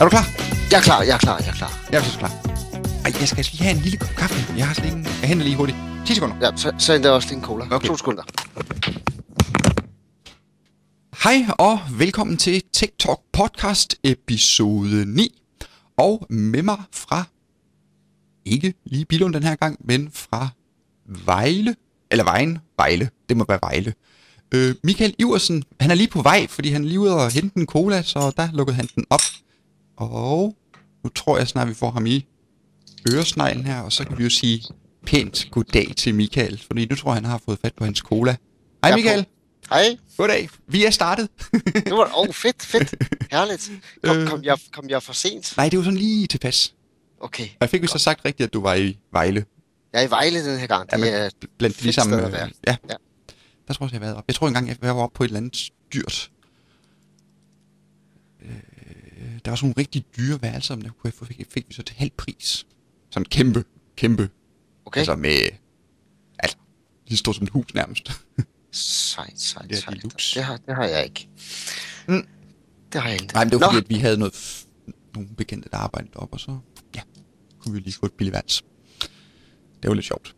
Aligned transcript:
Er 0.00 0.04
du 0.04 0.10
klar? 0.10 0.26
Jeg 0.70 0.78
er 0.78 0.82
klar, 0.82 1.02
jeg 1.02 1.14
er 1.14 1.18
klar, 1.18 1.38
jeg 1.38 1.48
er 1.48 1.52
klar. 1.52 1.72
Jeg 1.92 1.98
er 1.98 2.02
så 2.02 2.18
klar. 2.18 2.32
Ej, 3.04 3.12
jeg 3.20 3.28
skal 3.28 3.44
lige 3.52 3.62
have 3.62 3.76
en 3.76 3.82
lille 3.82 3.98
kop 3.98 4.08
kaffe. 4.16 4.54
Jeg 4.56 4.66
har 4.66 4.74
slet 4.74 4.86
ingen... 4.86 5.04
Jeg 5.04 5.28
henter 5.28 5.44
lige 5.44 5.56
hurtigt. 5.56 5.78
10 6.06 6.14
sekunder. 6.14 6.36
Ja, 6.40 6.56
så, 6.56 6.72
så 6.78 6.92
endda 6.92 7.10
også 7.10 7.28
lige 7.28 7.36
en 7.38 7.44
cola. 7.44 7.64
Okay. 7.70 7.86
To 7.86 7.96
sekunder. 7.96 8.22
Hej 11.24 11.46
og 11.58 11.78
velkommen 11.98 12.36
til 12.36 12.62
TikTok 12.72 13.20
podcast 13.32 13.96
episode 14.04 15.06
9. 15.06 15.42
Og 15.96 16.26
med 16.30 16.62
mig 16.62 16.82
fra, 16.92 17.24
ikke 18.44 18.74
lige 18.84 19.04
Bilund 19.04 19.34
den 19.34 19.42
her 19.42 19.56
gang, 19.56 19.76
men 19.84 20.10
fra 20.12 20.48
Vejle, 21.06 21.76
eller 22.10 22.24
Vejen, 22.24 22.58
Vejle, 22.78 23.10
det 23.28 23.36
må 23.36 23.44
være 23.48 23.58
Vejle. 23.62 23.94
Øh, 24.54 24.74
Michael 24.84 25.14
Iversen, 25.18 25.64
han 25.80 25.90
er 25.90 25.94
lige 25.94 26.08
på 26.08 26.22
vej, 26.22 26.46
fordi 26.46 26.70
han 26.70 26.84
er 26.84 26.88
lige 26.88 27.00
ude 27.00 27.16
og 27.16 27.30
hente 27.32 27.58
en 27.58 27.66
cola, 27.66 28.02
så 28.02 28.32
der 28.36 28.48
lukkede 28.52 28.76
han 28.76 28.88
den 28.94 29.04
op. 29.10 29.20
Og 29.96 30.56
nu 31.04 31.10
tror 31.10 31.38
jeg 31.38 31.48
snart, 31.48 31.68
vi 31.68 31.74
får 31.74 31.90
ham 31.90 32.06
i 32.06 32.26
øresneglen 33.12 33.66
her, 33.66 33.80
og 33.80 33.92
så 33.92 34.04
kan 34.04 34.18
vi 34.18 34.22
jo 34.24 34.30
sige 34.30 34.62
pænt 35.06 35.48
goddag 35.50 35.92
til 35.96 36.14
Michael, 36.14 36.62
fordi 36.66 36.86
nu 36.86 36.96
tror 36.96 37.10
jeg, 37.10 37.16
han 37.16 37.24
har 37.24 37.40
fået 37.44 37.58
fat 37.58 37.74
på 37.74 37.84
hans 37.84 37.98
cola. 37.98 38.36
Hej 38.84 38.96
Michael. 38.96 39.26
Hej. 39.70 39.96
goddag, 40.16 40.48
vi 40.68 40.84
er 40.84 40.90
startet. 40.90 41.28
Det 41.74 41.90
var 41.92 42.10
oh, 42.16 42.34
fedt, 42.34 42.62
fedt. 42.62 42.94
Herligt. 43.30 43.70
Kom, 44.04 44.16
Øh. 44.16 44.28
kom, 44.28 44.44
jeg, 44.44 44.58
kom 44.72 44.88
jeg 44.88 45.02
for 45.02 45.12
sent? 45.12 45.54
Nej, 45.56 45.68
det 45.68 45.78
var 45.78 45.84
sådan 45.84 45.98
lige 45.98 46.26
tilpas. 46.26 46.74
Okay. 47.20 47.44
Og 47.44 47.56
jeg 47.60 47.68
fik 47.70 47.82
jo 47.82 47.86
så 47.86 47.98
sagt 47.98 48.24
rigtigt, 48.24 48.46
at 48.46 48.52
du 48.52 48.60
var 48.60 48.74
i 48.74 48.98
Vejle. 49.12 49.44
Jeg 49.92 50.02
er 50.02 50.06
i 50.06 50.10
Vejle 50.10 50.50
den 50.50 50.58
her 50.60 50.66
gang. 50.66 50.88
Ja, 50.92 50.96
Det 50.96 51.04
men 51.06 51.14
er, 51.14 51.30
blandt 51.58 51.76
fedt 51.76 51.84
ligesom... 51.84 52.06
sted 52.08 52.18
at 52.18 52.26
øh, 52.26 52.32
være. 52.32 52.50
Ja. 52.66 52.76
Ja. 52.90 52.94
Der 53.68 53.74
tror 53.74 53.86
jeg, 53.86 53.92
jeg 53.92 53.98
har 54.00 54.04
været 54.06 54.16
op. 54.16 54.24
Jeg 54.28 54.34
tror 54.34 54.48
engang, 54.48 54.68
jeg 54.68 54.96
var 54.96 55.02
oppe 55.02 55.16
på 55.16 55.24
et 55.24 55.28
eller 55.28 55.38
andet 55.38 55.70
dyrt. 55.94 56.30
Øh, 58.42 59.33
der 59.44 59.50
var 59.50 59.56
sådan 59.56 59.66
nogle 59.66 59.74
rigtig 59.78 60.04
dyre 60.16 60.42
værelser, 60.42 60.76
men 60.76 60.84
der 60.84 60.90
kunne 60.90 61.12
jeg 61.20 61.28
fik, 61.28 61.46
fik 61.50 61.68
vi 61.68 61.74
så 61.74 61.82
til 61.82 61.96
halv 61.96 62.10
pris. 62.16 62.66
Sådan 63.10 63.24
kæmpe, 63.24 63.64
kæmpe. 63.96 64.30
okay. 64.86 64.98
Altså 64.98 65.16
med... 65.16 65.38
Altså, 66.38 66.56
lige 67.06 67.18
stort 67.18 67.36
som 67.36 67.44
et 67.44 67.50
hus 67.50 67.74
nærmest. 67.74 68.12
Sejt, 68.72 69.40
sejt, 69.40 69.70
Det 69.70 69.78
sejt. 69.78 70.02
Det 70.34 70.44
har, 70.44 70.56
det 70.56 70.74
har 70.76 70.84
jeg 70.84 71.04
ikke. 71.04 71.28
Mm. 72.08 72.26
Det 72.92 73.00
har 73.00 73.08
jeg 73.08 73.22
ikke. 73.22 73.34
Nej, 73.34 73.44
men 73.44 73.50
det 73.52 73.60
var 73.60 73.66
Nå, 73.66 73.72
fordi, 73.72 73.84
at 73.84 73.90
vi 73.90 73.94
havde 73.94 74.16
noget, 74.16 74.64
nogle 75.14 75.28
bekendte, 75.36 75.68
der 75.72 75.76
arbejdede 75.76 76.16
op, 76.16 76.32
og 76.32 76.40
så 76.40 76.58
ja, 76.94 77.00
kunne 77.58 77.74
vi 77.74 77.80
lige 77.80 77.92
få 77.94 78.06
et 78.06 78.12
billigt 78.12 78.32
værelse. 78.34 78.62
Det 79.82 79.88
var 79.88 79.94
lidt 79.94 80.06
sjovt. 80.06 80.36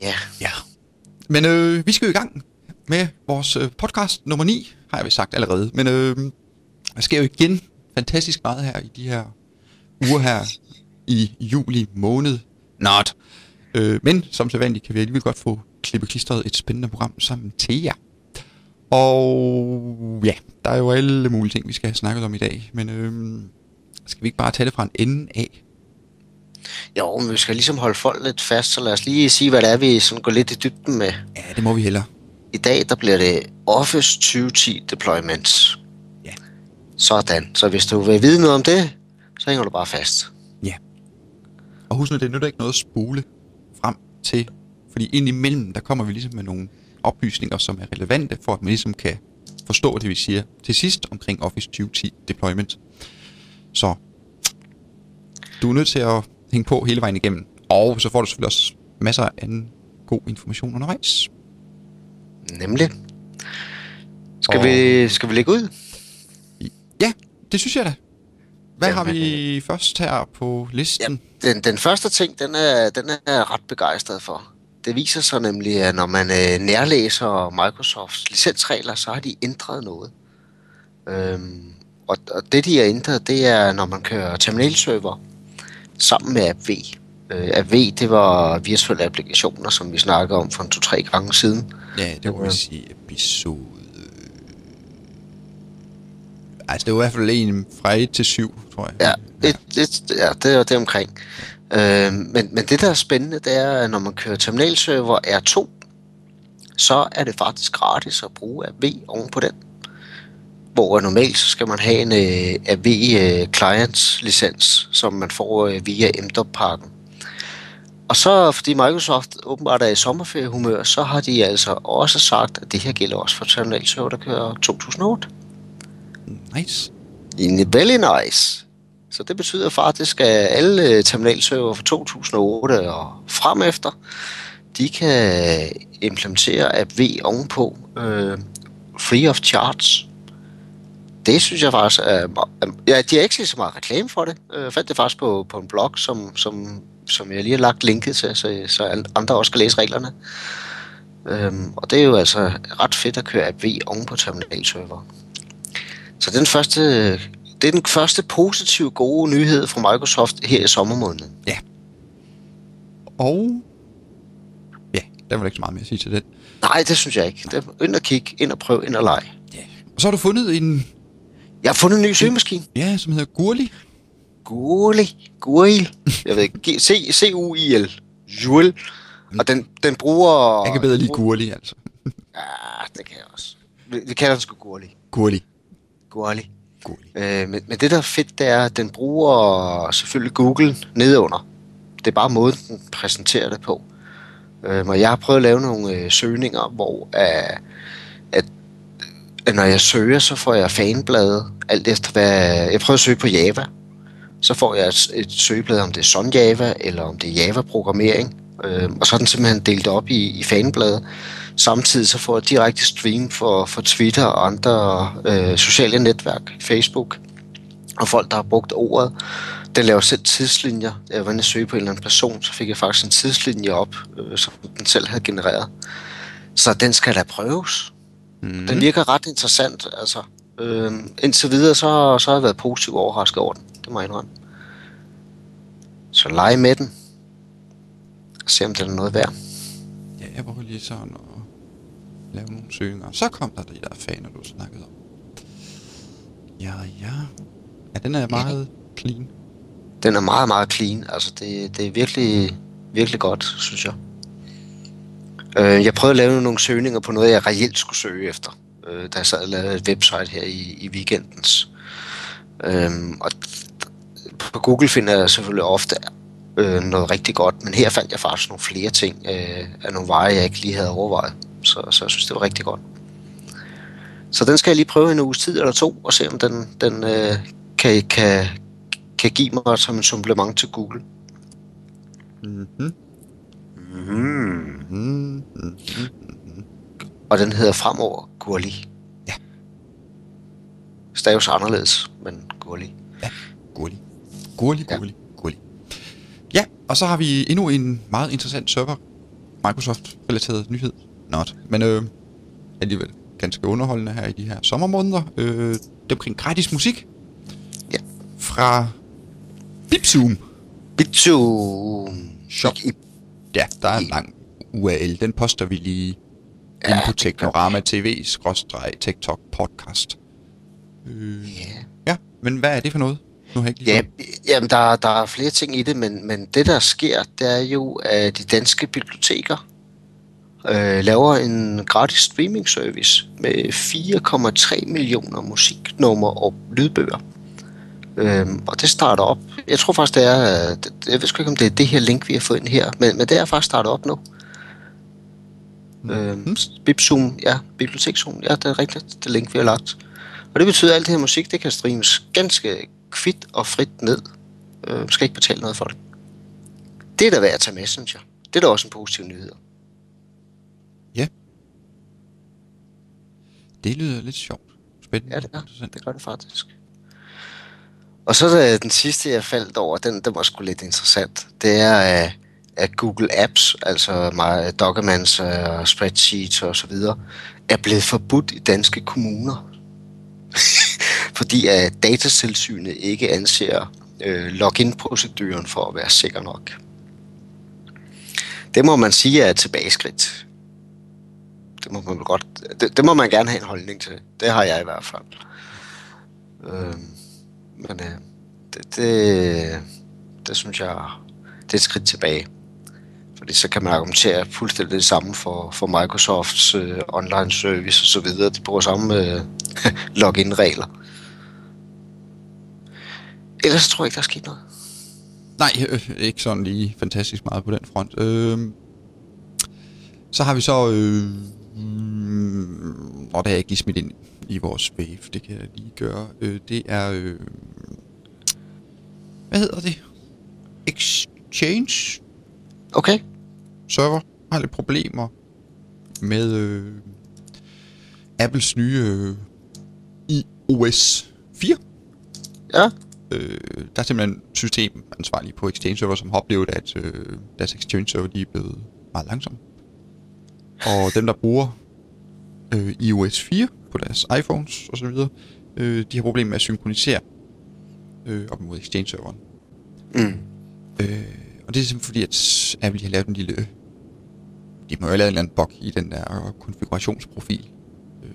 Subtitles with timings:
[0.00, 0.50] Ja, Ja.
[1.28, 2.44] Men øh, vi skal jo i gang
[2.88, 5.70] med vores øh, podcast nummer 9, har jeg vist sagt allerede.
[5.74, 6.16] Men øh,
[6.94, 7.60] der sker jo igen
[7.94, 9.24] fantastisk meget her i de her
[10.10, 10.40] uger her
[11.06, 12.38] i juli måned.
[12.80, 13.14] Not.
[13.74, 17.52] Øh, men som sædvanligt kan vi alligevel godt få klippet klistret et spændende program sammen
[17.58, 17.94] til jer.
[18.90, 20.34] Og ja,
[20.64, 22.70] der er jo alle mulige ting, vi skal have snakket om i dag.
[22.72, 23.42] Men øh,
[24.06, 25.64] skal vi ikke bare tage det fra en ende af?
[26.98, 29.62] jo, men vi skal ligesom holde folk lidt fast, så lad os lige sige, hvad
[29.62, 31.12] det er, vi sådan går lidt i dybden med.
[31.36, 32.04] Ja, det må vi hellere.
[32.52, 35.78] I dag, der bliver det Office 2010 deployments.
[36.96, 37.50] Sådan.
[37.54, 38.96] Så hvis du vil vide noget om det,
[39.38, 40.32] så hænger du bare fast.
[40.62, 40.74] Ja.
[41.88, 43.22] Og husk nu, det nytter ikke noget at spole
[43.80, 44.48] frem til,
[44.92, 46.68] fordi indimellem, der kommer vi ligesom med nogle
[47.02, 49.16] oplysninger, som er relevante, for at man ligesom kan
[49.66, 52.78] forstå det, vi siger til sidst omkring Office 2010 deployment.
[53.72, 53.94] Så
[55.62, 58.46] du er nødt til at hænge på hele vejen igennem, og så får du selvfølgelig
[58.46, 59.68] også masser af anden
[60.06, 61.28] god information undervejs.
[62.60, 62.90] Nemlig.
[64.40, 65.68] Skal, Og- vi, skal vi lægge ud?
[67.54, 67.94] Ja, det synes jeg da.
[68.78, 71.20] Hvad Jamen, har vi først her på listen?
[71.42, 74.42] Den, den første ting, den er, den er jeg ret begejstret for.
[74.84, 79.84] Det viser sig nemlig, at når man øh, nærlæser Microsofts licensregler, så har de ændret
[79.84, 80.10] noget.
[81.08, 81.72] Øhm,
[82.08, 85.20] og, og det, de har ændret, det er, når man kører terminalserver
[85.98, 86.70] sammen med AppV.
[87.30, 91.72] Øh, AppV, det var virtuelle applikationer, som vi snakkede om for en to-tre gange siden.
[91.98, 93.73] Ja, det må vi sige episode...
[96.68, 98.94] Altså, det var i hvert fald en fra 1 til 7, tror jeg.
[99.00, 101.18] Ja, et, et, ja det er det omkring.
[101.72, 105.68] Øh, men, men det, der er spændende, det er, at når man kører terminalserver R2,
[106.76, 109.52] så er det faktisk gratis at bruge AV oven på den.
[110.74, 115.66] Hvor normalt så skal man have en øh, AV øh, Clients licens, som man får
[115.66, 116.90] øh, via MDOP-pakken.
[118.08, 122.72] Og så, fordi Microsoft åbenbart er i sommerferiehumør, så har de altså også sagt, at
[122.72, 125.28] det her gælder også for terminalserver, der kører 2008.
[126.54, 126.90] Nice.
[127.66, 128.64] Very nice.
[129.10, 133.98] Så det betyder faktisk, at alle terminalserver fra 2008 og frem efter,
[134.78, 138.38] de kan implementere AppV ovenpå øh,
[139.00, 140.08] free of charge.
[141.26, 142.28] Det synes jeg faktisk er...
[142.62, 144.36] er- Ja, de har ikke så meget reklame for det.
[144.58, 147.84] Jeg fandt det faktisk på, på en blog, som, som, som jeg lige har lagt
[147.84, 150.12] linket til, så, så andre også kan læse reglerne.
[151.28, 152.50] Øhm, og det er jo altså
[152.80, 155.06] ret fedt at køre AppV oven på terminalserver.
[156.18, 157.12] Så den første,
[157.62, 161.36] det er den første positive gode nyhed fra Microsoft her i sommermåneden.
[163.18, 163.62] Og...
[164.94, 165.00] Ja,
[165.30, 166.22] der var ikke så meget mere at sige til den.
[166.62, 167.48] Nej, det synes jeg ikke.
[167.50, 169.32] Det er ind og kig, ind og prøv, ind og lege.
[169.54, 169.60] Ja.
[169.94, 170.86] Og så har du fundet en...
[171.62, 172.64] Jeg har fundet en ny søgemaskine.
[172.76, 173.72] Ja, som hedder Gurli.
[174.44, 175.30] Gurli.
[175.40, 175.96] Guril.
[176.24, 176.80] Jeg ved ikke.
[177.12, 178.00] C-U-I-L.
[178.28, 178.74] Juel.
[179.38, 180.64] Og den, den bruger...
[180.64, 181.74] Jeg kan bedre lide Gurli, altså.
[182.34, 182.40] Ja,
[182.96, 183.56] det kan jeg også.
[183.90, 184.96] Vi, vi kalder den sgu Gurli.
[185.10, 185.44] Gurli.
[186.14, 186.50] Gurli.
[186.84, 187.08] Gurli.
[187.14, 191.46] Øh, men, men det, der er fedt, det er, at den bruger selvfølgelig Google nedenunder.
[191.98, 193.82] Det er bare måden, den præsenterer det på.
[194.64, 197.56] Øh, og jeg har prøvet at lave nogle øh, søgninger, hvor øh,
[198.32, 198.44] at,
[199.46, 202.70] at når jeg søger, så får jeg fanblade, alt efter hvad...
[202.70, 203.64] Jeg prøver at søge på Java,
[204.40, 207.44] så får jeg et, et søgeblad, om det er Sun Java, eller om det er
[207.44, 208.36] Java-programmering.
[208.64, 211.04] Øh, og så er den simpelthen delt op i, i fanblade.
[211.56, 217.18] Samtidig så får jeg direkte stream for, for Twitter og andre øh, sociale netværk, Facebook.
[218.00, 219.12] og folk, der har brugt ordet.
[219.76, 220.92] Den laver selv tidslinjer.
[221.10, 223.10] Jeg var inde og søge på en eller anden person, så fik jeg faktisk en
[223.10, 225.68] tidslinje op, øh, som den selv havde genereret.
[226.54, 227.92] Så den skal da prøves.
[228.42, 228.66] Mm.
[228.66, 229.86] Den virker ret interessant.
[230.00, 230.22] Altså,
[230.60, 230.92] øh,
[231.22, 233.62] indtil videre, så, så har jeg været positivt overrasket over den.
[233.84, 234.30] Det må jeg indrømme.
[236.10, 236.92] Så lege med den.
[238.44, 239.32] Og se, om den er noget værd.
[240.20, 241.16] Ja, jeg prøver lige sådan
[242.34, 243.08] lave nogle søgninger.
[243.12, 244.90] Så kom der de der faner, du snakkede om.
[246.60, 247.12] Ja, ja.
[247.94, 249.00] Ja, den er meget ja.
[249.00, 249.28] clean.
[250.02, 251.04] Den er meget, meget clean.
[251.08, 252.56] Altså, det, det er virkelig,
[252.92, 253.94] virkelig godt, synes jeg.
[255.58, 258.58] Øh, jeg prøvede at lave nogle søgninger på noget, jeg reelt skulle søge efter,
[258.88, 261.70] øh, da jeg sad og lavede et website her i, i weekendens.
[262.64, 262.90] Øh,
[263.20, 263.30] og
[264.38, 265.96] på Google finder jeg selvfølgelig ofte
[266.56, 270.08] øh, noget rigtig godt, men her fandt jeg faktisk nogle flere ting øh, af nogle
[270.08, 271.32] veje, jeg ikke lige havde overvejet.
[271.64, 272.80] Så, så jeg synes, det var rigtig godt.
[274.30, 276.68] Så den skal jeg lige prøve en uges tid eller to, og se om den,
[276.80, 277.34] den øh,
[277.78, 278.46] kan, kan,
[279.18, 281.00] kan give mig som en supplement til Google.
[282.42, 282.94] Mm-hmm.
[283.94, 284.84] Mm.
[284.90, 285.44] Mm-hmm.
[287.30, 288.88] Og den hedder fremover Gurli.
[289.28, 289.32] Ja.
[291.14, 292.94] Staves anderledes, men Gurli.
[293.22, 293.30] Ja,
[293.74, 293.98] Gurli.
[294.56, 295.36] Gurli, Gurli, ja.
[295.36, 295.58] Gurli.
[296.54, 298.96] Ja, og så har vi endnu en meget interessant server.
[299.66, 300.92] Microsoft-relateret nyhed.
[301.28, 301.54] Not.
[301.68, 302.02] Men øh,
[302.80, 305.22] alligevel ganske underholdende her i de her sommermåneder.
[305.36, 307.06] Øh, det omkring gratis musik.
[307.92, 307.98] Ja.
[308.38, 308.86] Fra
[309.90, 310.38] Bipzoom.
[310.96, 312.30] Bipzoom.
[312.50, 312.74] Shop.
[313.54, 314.34] Ja, der er en lang
[314.72, 315.20] URL.
[315.20, 316.14] Den poster vi lige
[316.88, 320.18] ja, på Teknorama TV, skråstreg, TikTok podcast.
[321.06, 321.84] Øh, yeah.
[322.06, 323.18] Ja, men hvad er det for noget?
[323.54, 324.02] Nu har jeg ikke lige ja,
[324.48, 327.62] jamen, der, der er flere ting i det, men, men det der sker, det er
[327.62, 329.66] jo, at de danske biblioteker
[330.68, 337.18] øh, laver en gratis streaming service med 4,3 millioner musiknumre og lydbøger.
[338.16, 339.38] Øhm, og det starter op.
[339.68, 340.40] Jeg tror faktisk, det er...
[341.06, 343.18] Jeg ved ikke, om det er det her link, vi har fået ind her, men,
[343.18, 344.18] men det er faktisk startet op nu.
[346.02, 346.10] Mm.
[346.10, 349.96] Øhm, Bibzoom, ja, Bibliotekszoom, ja, det er rigtigt, det link, vi har lagt.
[350.54, 354.02] Og det betyder, at alt det her musik, det kan streames ganske kvidt og frit
[354.02, 354.18] ned.
[354.86, 355.96] Øh, skal ikke betale noget for det.
[357.18, 358.22] Det er da værd at tage med, synes jeg.
[358.46, 359.50] Det er da også en positiv nyhed.
[361.14, 361.26] Ja.
[363.84, 364.62] Det lyder lidt sjovt.
[365.04, 365.34] Spændende.
[365.34, 365.86] Ja, det, er.
[365.86, 366.66] det gør det faktisk.
[368.26, 371.46] Og så er den sidste, jeg faldt over, den, den var sgu lidt interessant.
[371.62, 372.30] Det er,
[372.76, 374.30] at Google Apps, altså
[374.78, 377.18] Documents og Spreadsheets og så videre,
[377.68, 379.70] er blevet forbudt i danske kommuner.
[381.38, 386.70] Fordi at datatilsynet ikke anser øh, login-proceduren for at være sikker nok.
[388.74, 390.43] Det må man sige er et tilbageskridt.
[391.84, 392.46] Det må man godt,
[392.80, 394.20] det, det må man gerne have en holdning til.
[394.40, 395.22] Det har jeg i hvert fald.
[396.66, 396.94] Øh,
[397.76, 398.18] men øh,
[398.74, 399.82] det, det,
[400.46, 400.96] det synes jeg,
[401.62, 402.46] det er et skridt tilbage.
[403.38, 408.06] Fordi så kan man argumentere fuldstændig det samme for, for Microsofts øh, online service og
[408.06, 408.50] så videre.
[408.50, 409.40] De bruger samme øh,
[410.22, 410.86] login-regler.
[413.64, 414.60] Ellers tror jeg ikke, der er sket noget.
[415.58, 418.20] Nej, øh, ikke sådan lige fantastisk meget på den front.
[418.20, 418.58] Øh,
[420.32, 420.90] så har vi så...
[420.90, 421.30] Øh,
[421.76, 424.10] mm, og det er ikke lige smidt ind
[424.48, 426.28] i vores wave, det kan jeg lige gøre.
[426.40, 427.10] Øh, det er...
[427.12, 427.40] Øh,
[429.48, 430.04] hvad hedder det?
[430.86, 432.22] Exchange?
[432.92, 433.18] Okay.
[433.88, 434.20] Server
[434.52, 435.28] har lidt problemer
[436.22, 436.92] med øh,
[438.38, 439.36] Apples nye øh,
[440.28, 441.76] iOS 4.
[442.74, 442.90] Ja.
[443.30, 443.58] Øh,
[443.96, 448.26] der er simpelthen systemansvarlige på Exchange Server, som har oplevet, at øh, deres Exchange Server
[448.26, 448.78] de er blevet
[449.12, 449.58] meget langsomme.
[450.80, 451.78] Og dem, der bruger
[452.74, 455.06] øh, iOS 4 på deres iPhones osv.,
[455.76, 457.20] øh, de har problemer med at synkronisere
[458.26, 459.36] øh, op mod Exchange-serveren.
[460.14, 460.38] Mm.
[461.00, 461.24] Øh,
[461.66, 463.68] og det er simpelthen fordi, at Apple har lavet en lille...
[464.90, 467.70] De må jo have lavet en eller anden bug i den der konfigurationsprofil.
[468.22, 468.30] Øh,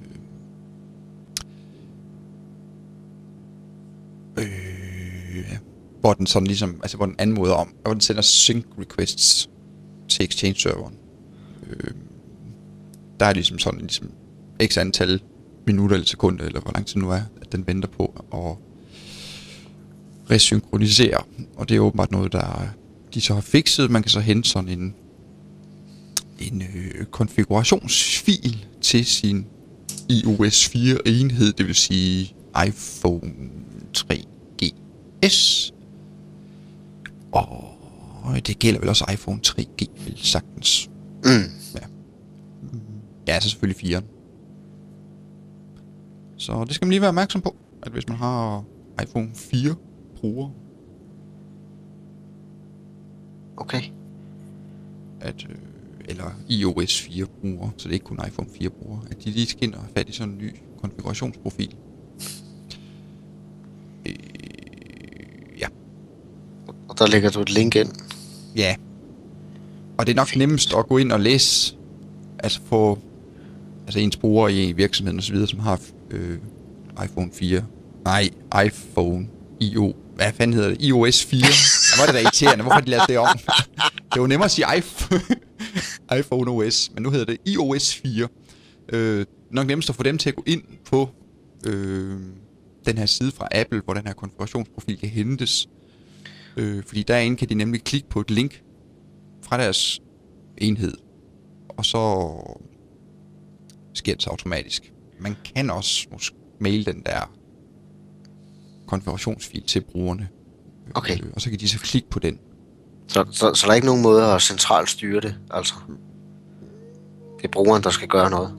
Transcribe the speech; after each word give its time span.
øh, 4.37 5.57
hvor 6.01 6.13
den 6.13 6.27
sådan 6.27 6.47
ligesom, 6.47 6.79
altså 6.81 6.97
hvor 6.97 7.05
den 7.05 7.15
anmoder 7.17 7.53
om, 7.53 7.75
hvor 7.83 7.91
den 7.91 8.01
sender 8.01 8.21
sync 8.21 8.65
requests 8.79 9.49
til 10.09 10.25
Exchange-serveren. 10.25 10.95
Øh, 11.69 11.91
der 13.19 13.25
er 13.25 13.33
ligesom 13.33 13.59
sådan, 13.59 13.79
ligesom 13.79 14.11
x 14.63 14.77
antal 14.77 15.21
minutter 15.67 15.95
eller 15.95 16.07
sekunder, 16.07 16.45
eller 16.45 16.61
hvor 16.61 16.71
lang 16.71 16.85
tid 16.85 16.97
nu 16.97 17.09
er, 17.09 17.21
at 17.41 17.51
den 17.51 17.67
venter 17.67 17.89
på 17.89 18.25
at 18.33 18.57
resynkronisere. 20.31 21.23
Og 21.55 21.69
det 21.69 21.75
er 21.75 21.79
åbenbart 21.79 22.11
noget, 22.11 22.31
der 22.31 22.69
de 23.13 23.21
så 23.21 23.33
har 23.33 23.41
fikset. 23.41 23.91
Man 23.91 24.01
kan 24.03 24.09
så 24.09 24.19
hente 24.19 24.49
sådan 24.49 24.69
en, 24.69 24.95
en 26.39 26.61
øh, 26.61 27.05
konfigurationsfil 27.05 28.65
til 28.81 29.05
sin 29.05 29.45
iOS 30.09 30.67
4 30.67 31.07
enhed, 31.07 31.53
det 31.53 31.67
vil 31.67 31.75
sige 31.75 32.35
iPhone 32.67 33.31
3GS. 33.97 35.71
Og 37.31 38.47
det 38.47 38.59
gælder 38.59 38.79
vel 38.79 38.89
også 38.89 39.05
iPhone 39.13 39.39
3G, 39.47 39.85
vel 40.05 40.17
sagtens. 40.17 40.89
Mm. 41.23 41.58
Ja. 43.29 43.39
Så 43.39 43.49
selvfølgelig 43.49 43.97
4'eren. 43.97 44.03
Så 46.37 46.63
det 46.65 46.75
skal 46.75 46.85
man 46.85 46.89
lige 46.89 47.01
være 47.01 47.09
opmærksom 47.09 47.41
på, 47.41 47.55
at 47.83 47.91
hvis 47.91 48.07
man 48.07 48.17
har 48.17 48.63
iPhone 49.03 49.29
4 49.33 49.75
brugere, 50.15 50.51
Okay. 53.57 53.81
at, 55.21 55.45
øh, 55.49 55.55
eller 56.05 56.31
iOS 56.49 57.01
4 57.01 57.25
brugere, 57.25 57.71
så 57.77 57.83
det 57.83 57.89
er 57.89 57.93
ikke 57.93 58.05
kun 58.05 58.19
iPhone 58.27 58.49
4 58.59 58.69
brugere, 58.69 59.01
at 59.11 59.23
de 59.23 59.29
lige 59.29 59.73
have 59.73 59.89
fat 59.95 60.09
i 60.09 60.11
sådan 60.11 60.33
en 60.33 60.37
ny 60.37 60.55
konfigurationsprofil. 60.81 61.75
Øh, 64.05 64.15
ja, 65.59 65.67
Og 66.89 66.99
der 66.99 67.07
lægger 67.07 67.29
du 67.29 67.41
et 67.41 67.49
link 67.49 67.75
ind. 67.75 67.89
Ja. 68.55 68.75
Og 69.97 70.07
det 70.07 70.11
er 70.11 70.15
nok 70.15 70.35
nemmest 70.35 70.73
at 70.77 70.87
gå 70.87 70.97
ind 70.97 71.11
og 71.11 71.19
læse, 71.19 71.77
altså 72.39 72.61
få 72.61 72.99
altså 73.89 73.99
ens 73.99 74.17
bruger 74.17 74.49
i 74.49 74.71
virksomheden 74.71 75.19
osv., 75.19 75.45
som 75.45 75.59
har 75.59 75.81
øh, 76.11 76.37
iPhone 77.05 77.29
4. 77.33 77.63
Nej, 78.05 78.29
iPhone 78.65 79.27
IO. 79.59 79.95
Hvad 80.15 80.33
fanden 80.33 80.53
hedder 80.53 80.69
det? 80.69 80.81
iOS 80.81 81.25
4. 81.25 81.39
Ja, 81.39 82.01
var 82.01 82.05
det 82.05 82.15
da 82.15 82.21
irriterende. 82.21 82.63
Hvorfor 82.63 82.73
har 82.73 82.81
de 82.81 82.89
lavet 82.89 83.07
det 83.07 83.17
om? 83.17 83.37
Det 84.13 84.21
var 84.21 84.27
nemmere 84.27 84.45
at 84.45 84.51
sige 84.51 84.65
iPhone, 84.77 85.21
iPhone 86.19 86.51
OS, 86.51 86.91
men 86.93 87.03
nu 87.03 87.09
hedder 87.09 87.25
det 87.25 87.37
iOS 87.45 87.95
4. 87.95 88.27
Øh, 88.89 89.25
nok 89.51 89.67
nemmest 89.67 89.89
at 89.89 89.95
få 89.95 90.03
dem 90.03 90.17
til 90.17 90.29
at 90.29 90.35
gå 90.35 90.43
ind 90.47 90.63
på 90.85 91.09
øh, 91.65 92.19
den 92.85 92.97
her 92.97 93.05
side 93.05 93.31
fra 93.31 93.47
Apple, 93.51 93.81
hvor 93.85 93.93
den 93.93 94.07
her 94.07 94.13
konfigurationsprofil 94.13 94.97
kan 94.99 95.09
hentes. 95.09 95.69
Øh, 96.57 96.83
fordi 96.87 97.03
derinde 97.03 97.37
kan 97.37 97.49
de 97.49 97.53
nemlig 97.53 97.83
klikke 97.83 98.09
på 98.09 98.19
et 98.19 98.31
link 98.31 98.61
fra 99.43 99.57
deres 99.57 99.99
enhed, 100.57 100.93
og 101.69 101.85
så 101.85 102.33
sker 103.93 104.13
det 104.13 104.23
så 104.23 104.29
automatisk. 104.29 104.93
Man 105.19 105.35
kan 105.55 105.69
også 105.69 106.07
måske 106.11 106.35
mail 106.59 106.85
den 106.85 107.03
der 107.05 107.31
konfigurationsfil 108.87 109.63
til 109.63 109.81
brugerne. 109.81 110.27
Okay. 110.95 111.23
Øh, 111.23 111.29
og 111.35 111.41
så 111.41 111.49
kan 111.49 111.59
de 111.59 111.69
så 111.69 111.79
klikke 111.79 112.09
på 112.09 112.19
den. 112.19 112.39
Så, 113.07 113.25
så, 113.31 113.53
så 113.53 113.65
der 113.65 113.71
er 113.71 113.75
ikke 113.75 113.87
nogen 113.87 114.01
måde 114.01 114.25
at 114.25 114.41
centralt 114.41 114.89
styre 114.89 115.21
det, 115.21 115.35
altså? 115.51 115.73
Det 117.37 117.45
er 117.45 117.51
brugeren, 117.51 117.83
der 117.83 117.89
skal 117.89 118.07
gøre 118.07 118.29
noget. 118.29 118.55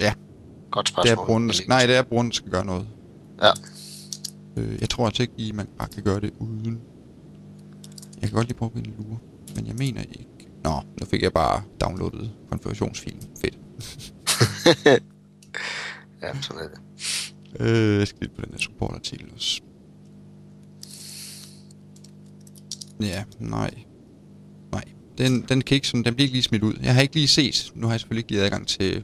Ja, 0.00 0.14
Godt 0.70 0.86
det 0.86 0.92
spørgsmål. 0.92 1.12
er 1.12 1.16
brugeren, 1.26 1.48
der 1.48 1.54
skal, 1.54 1.68
nej, 1.68 1.86
det 1.86 1.96
er 1.96 2.02
brugeren, 2.02 2.28
der 2.28 2.34
skal 2.34 2.50
gøre 2.50 2.64
noget. 2.64 2.86
Ja. 3.42 3.50
Øh, 4.56 4.80
jeg 4.80 4.90
tror 4.90 5.06
altså 5.06 5.22
ikke, 5.22 5.34
lige, 5.36 5.52
man 5.52 5.66
bare 5.78 5.88
kan 5.88 6.02
gøre 6.02 6.20
det 6.20 6.32
uden. 6.38 6.80
Jeg 8.20 8.28
kan 8.28 8.36
godt 8.36 8.46
lige 8.46 8.58
prøve 8.58 8.70
at 8.76 8.86
lure, 8.86 9.18
men 9.56 9.66
jeg 9.66 9.74
mener 9.74 10.00
ikke. 10.00 10.28
Nå, 10.64 10.80
nu 11.00 11.06
fik 11.06 11.22
jeg 11.22 11.32
bare 11.32 11.62
downloadet 11.80 12.30
konfigurationsfilen. 12.50 13.22
Fedt. 13.40 13.58
ja, 16.22 16.40
sådan 16.42 16.62
er 16.62 16.68
det. 16.68 16.80
Øh, 17.60 17.98
jeg 17.98 18.08
skal 18.08 18.20
lige 18.20 18.30
på 18.36 18.42
den 18.44 18.50
her 18.52 18.58
supportartikel 18.58 19.26
også. 19.34 19.60
Ja, 23.00 23.24
nej. 23.38 23.70
Nej, 24.72 24.84
den, 25.18 25.42
den 25.48 25.62
kan 25.62 25.74
ikke 25.74 25.88
sådan, 25.88 26.04
den 26.04 26.14
bliver 26.14 26.24
ikke 26.24 26.34
lige 26.34 26.42
smidt 26.42 26.62
ud. 26.62 26.74
Jeg 26.82 26.94
har 26.94 27.02
ikke 27.02 27.14
lige 27.14 27.28
set, 27.28 27.72
nu 27.74 27.86
har 27.86 27.94
jeg 27.94 28.00
selvfølgelig 28.00 28.30
lige 28.30 28.44
adgang 28.44 28.66
til 28.66 28.96